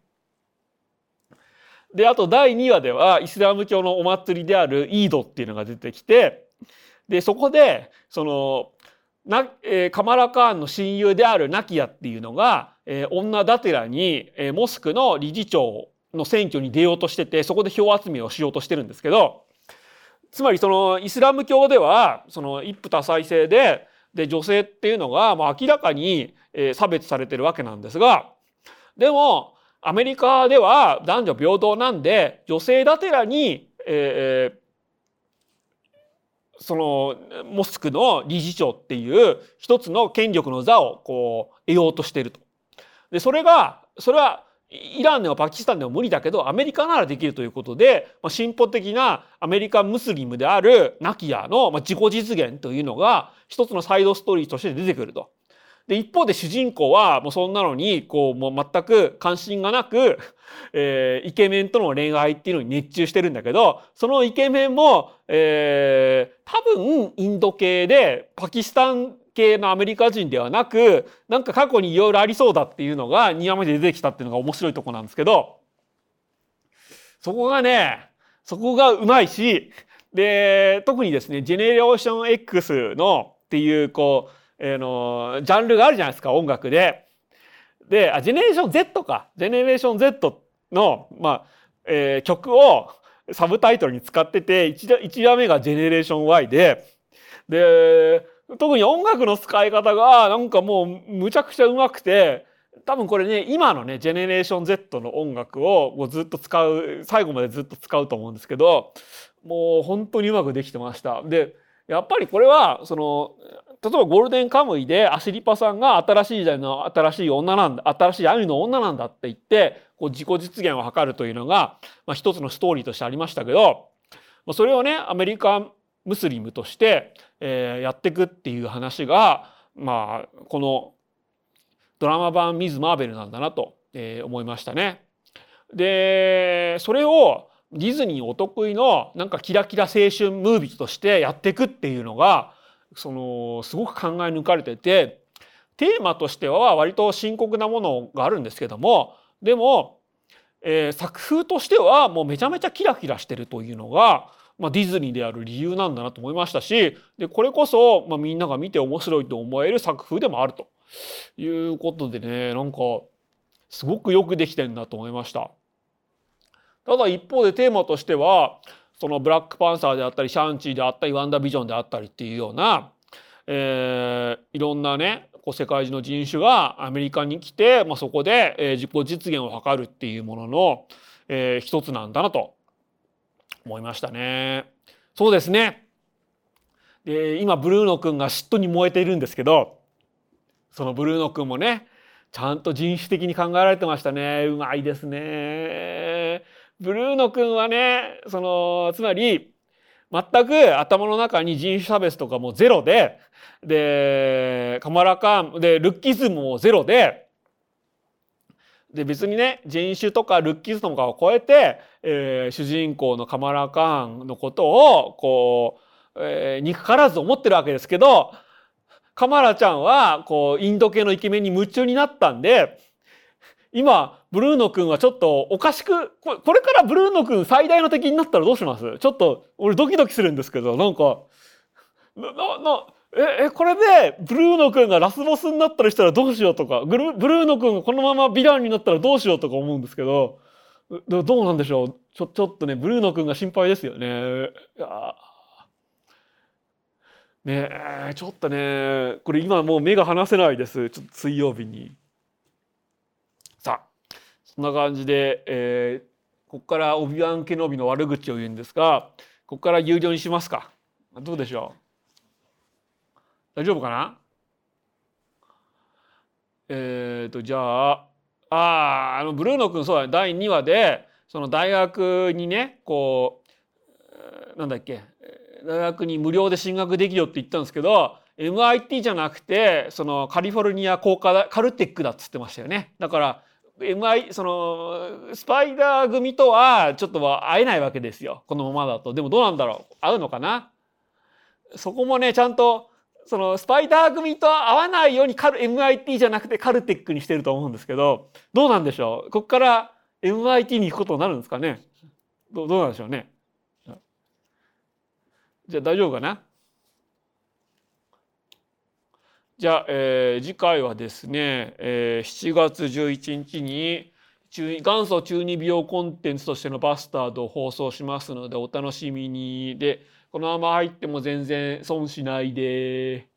[1.95, 6.47] であと第2話ではイスラム教のお祭りであるイードっていうのが出てきて
[7.09, 8.73] でそこでその
[9.25, 19.45] な、えー、カマラカーンの親友であるナキアっていうのが、えー、女ダテラに、えー、モスクの理事長の選挙に出ようとしててそこで票集めをしようとしてるんですけど
[20.31, 23.88] つまりそのイスラム教ではその一夫多妻制で
[24.19, 26.35] で女性っていうのがまあ明らかに
[26.75, 28.33] 差別されてるわけなんですが
[28.97, 34.59] でもアメリカでは男女平等なんで女性だてらに、えー、
[36.61, 42.41] そのモスクの理事長っていう一つの権力の座をこう得ようとしてると。
[43.13, 55.31] でそれがそれはイランでもパキスタンでも無理だけどアメリカならできるということで、まあ、進歩的なアメリカムスリムであるナキヤの、まあ、自己実現というのが一つのサイドストーリーとして出てくると。
[55.89, 60.19] で一方で主人公はもうそんなのにこうもう全く関心がなく、
[60.75, 75.61] えー、イケメンとの恋愛っていうのに熱中してるんだけどそのイケメンも、えー、多分インド系でパキスタン系のアメリカ人ではなくなんか過去にいろいろありそうだっていうのが2話目で出てきたっていうのが面白いとこなんですけど
[77.21, 78.11] そこがね
[78.43, 79.71] そこがうまいし
[80.13, 87.07] で特にですねジェネレーション X のっていうこう、えー、のジャンルがあるじゃないですか音楽で。
[87.89, 91.45] であジェネレーション Z かジェネレーション Z の、まあ
[91.85, 92.91] えー、曲を
[93.33, 96.85] サブタイトルに使ってて 1, 1話目がジェネレーション Y で
[97.49, 98.27] で
[98.57, 102.47] 特に音楽の使い方がなんかもうむちゃくちゃうまくて
[102.87, 108.95] 多分これね今のねジェネレーション Z の音楽をもうずっと使う最後までずっと使うと思うんですけど
[109.45, 111.23] もう本当にうまくできてました。
[111.23, 111.55] で
[111.87, 113.35] やっぱりこれはその
[113.83, 123.89] 例えばゴールデンカムイでアシリパさんが新しい時代の新しい女なんだ新しい兄の女なんだって言ってこう自己実現を図るというのが、まあ、一つのストーリーとしてありましたけど
[124.53, 125.69] それをねアメリカ
[126.09, 130.95] ムスリムとして、えー、やっていくっていう話が、まあ、この
[131.99, 135.03] ドラマ版ミズ・マーベルなんだなと、えー、思いましたね。
[135.75, 142.55] でそれをディズニーお得意のなんかキラキラ青春ムービーとしてやっていくっていうのが
[142.97, 145.21] そのすごく考え抜かれてて
[145.77, 150.01] テーマとしては割と深刻なものがあるんですけどもでも、
[150.63, 160.69] えー、作風としてはもうめちゃめちゃキラキラしてるというのがまあ、ディズニーである理由なんだなと思いましたしでこれこそ、まあ、みんなが見て面白いと思える作風でもあると
[161.37, 162.79] いうことでねなんか
[163.71, 165.51] すごくよくできてんだと思いました。
[166.85, 168.61] ただ一方でテーマとしては
[168.99, 172.91] そのブラックパンサーであったりシャンチーであったりワンダービジョンであったりっていうような、
[173.47, 180.87] えー、いろんなねこう世界中の人種がアメリカに来て、まあ、そこで、えー、自己実現を図るっていうものの、
[181.29, 182.55] えー、一つなんだなと
[183.65, 184.73] 思いましたね。
[185.15, 185.87] そうですね。
[187.05, 189.79] で今ブルーノ君が嫉妬に燃えているんですけど
[190.71, 191.87] そのブルーノ君もね
[192.33, 196.43] ちゃんと人種的に考えられてましたねうまいですね。
[196.81, 199.55] ブルーノ君はねそのつまり
[200.13, 203.19] 全く頭の中に人種差別とかもゼロで
[203.63, 207.28] でカマラカンでルッキズムもゼロで
[208.93, 215.79] で別にね人種とかルッキズとかを超えて、えー、主人公のカマラ・カーンのことをこ
[216.15, 218.33] う、えー、憎からず思ってるわけですけど
[219.15, 222.79] カマラちゃんはこうインド系のイケメンに夢中になったんで
[223.73, 228.99] 今ブルーノ君はちょっとおかしくこれからブルーノ君最大の敵になったらどうします？
[228.99, 231.19] ちょっと俺ドキドキするんですけどなんか
[232.17, 232.87] なな
[233.17, 240.41] ええこれでブルーノ君がラスボスになったりしたらどうしようとかブルーノ君がこのままヴィランになったらどうしようとか思うんですけど
[241.09, 241.97] どうなんでしょう？
[242.15, 244.51] ちょちょっとねブルーノ君が心配ですよね。
[247.45, 250.91] ねえちょっとねこれ今もう目が離せないです。
[250.91, 251.95] ちょっと水曜日に。
[253.59, 259.11] さあそんな感じで、えー、ここからオビワン・ケノビの悪口を言うんですが
[259.47, 260.71] ここから有料にしますか。
[261.23, 261.88] どうでしょう？
[263.59, 264.17] 大丈夫かな？
[266.69, 267.59] えっ、ー、とじゃ
[267.91, 268.07] あ
[268.51, 270.09] ああのブルーノ君そうだね。
[270.13, 273.43] 第2話でその大学にねこ
[274.55, 275.01] うなんだっけ？
[275.67, 282.95] 大学に無料で進学できるよって言ったんですけど MIT じゃなくてそのカリフォルニア工科カルテックだっつってましたよね。
[283.01, 283.43] だから
[283.81, 288.45] MI そのスパイダー組とはちょっとは会えないわけですよ。
[288.47, 289.15] このままだと。
[289.15, 289.95] でもどうなんだろう？
[290.01, 290.71] 会うのかな？
[291.75, 292.91] そこもねちゃんと
[293.29, 299.31] そのスパイダー組と合わないようにカル MIT じゃなくてカルテックにしてると思うんですけどどうなんでしょう？
[299.31, 301.81] ここから MIT に行くことになるんですかね？
[302.53, 303.31] どうなんでしょうね？
[305.69, 306.41] じゃあ大丈夫かな？
[309.59, 314.13] じゃあ、えー、次回はですね、えー、7月11日に
[314.51, 323.29] 中元祖中二病コンテンツとしてのバスタードを放送しますのでお楽しみにでこのまま入っても全然損しないで、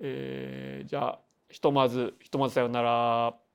[0.00, 3.45] えー、じゃあひとまずひとまずさようなら。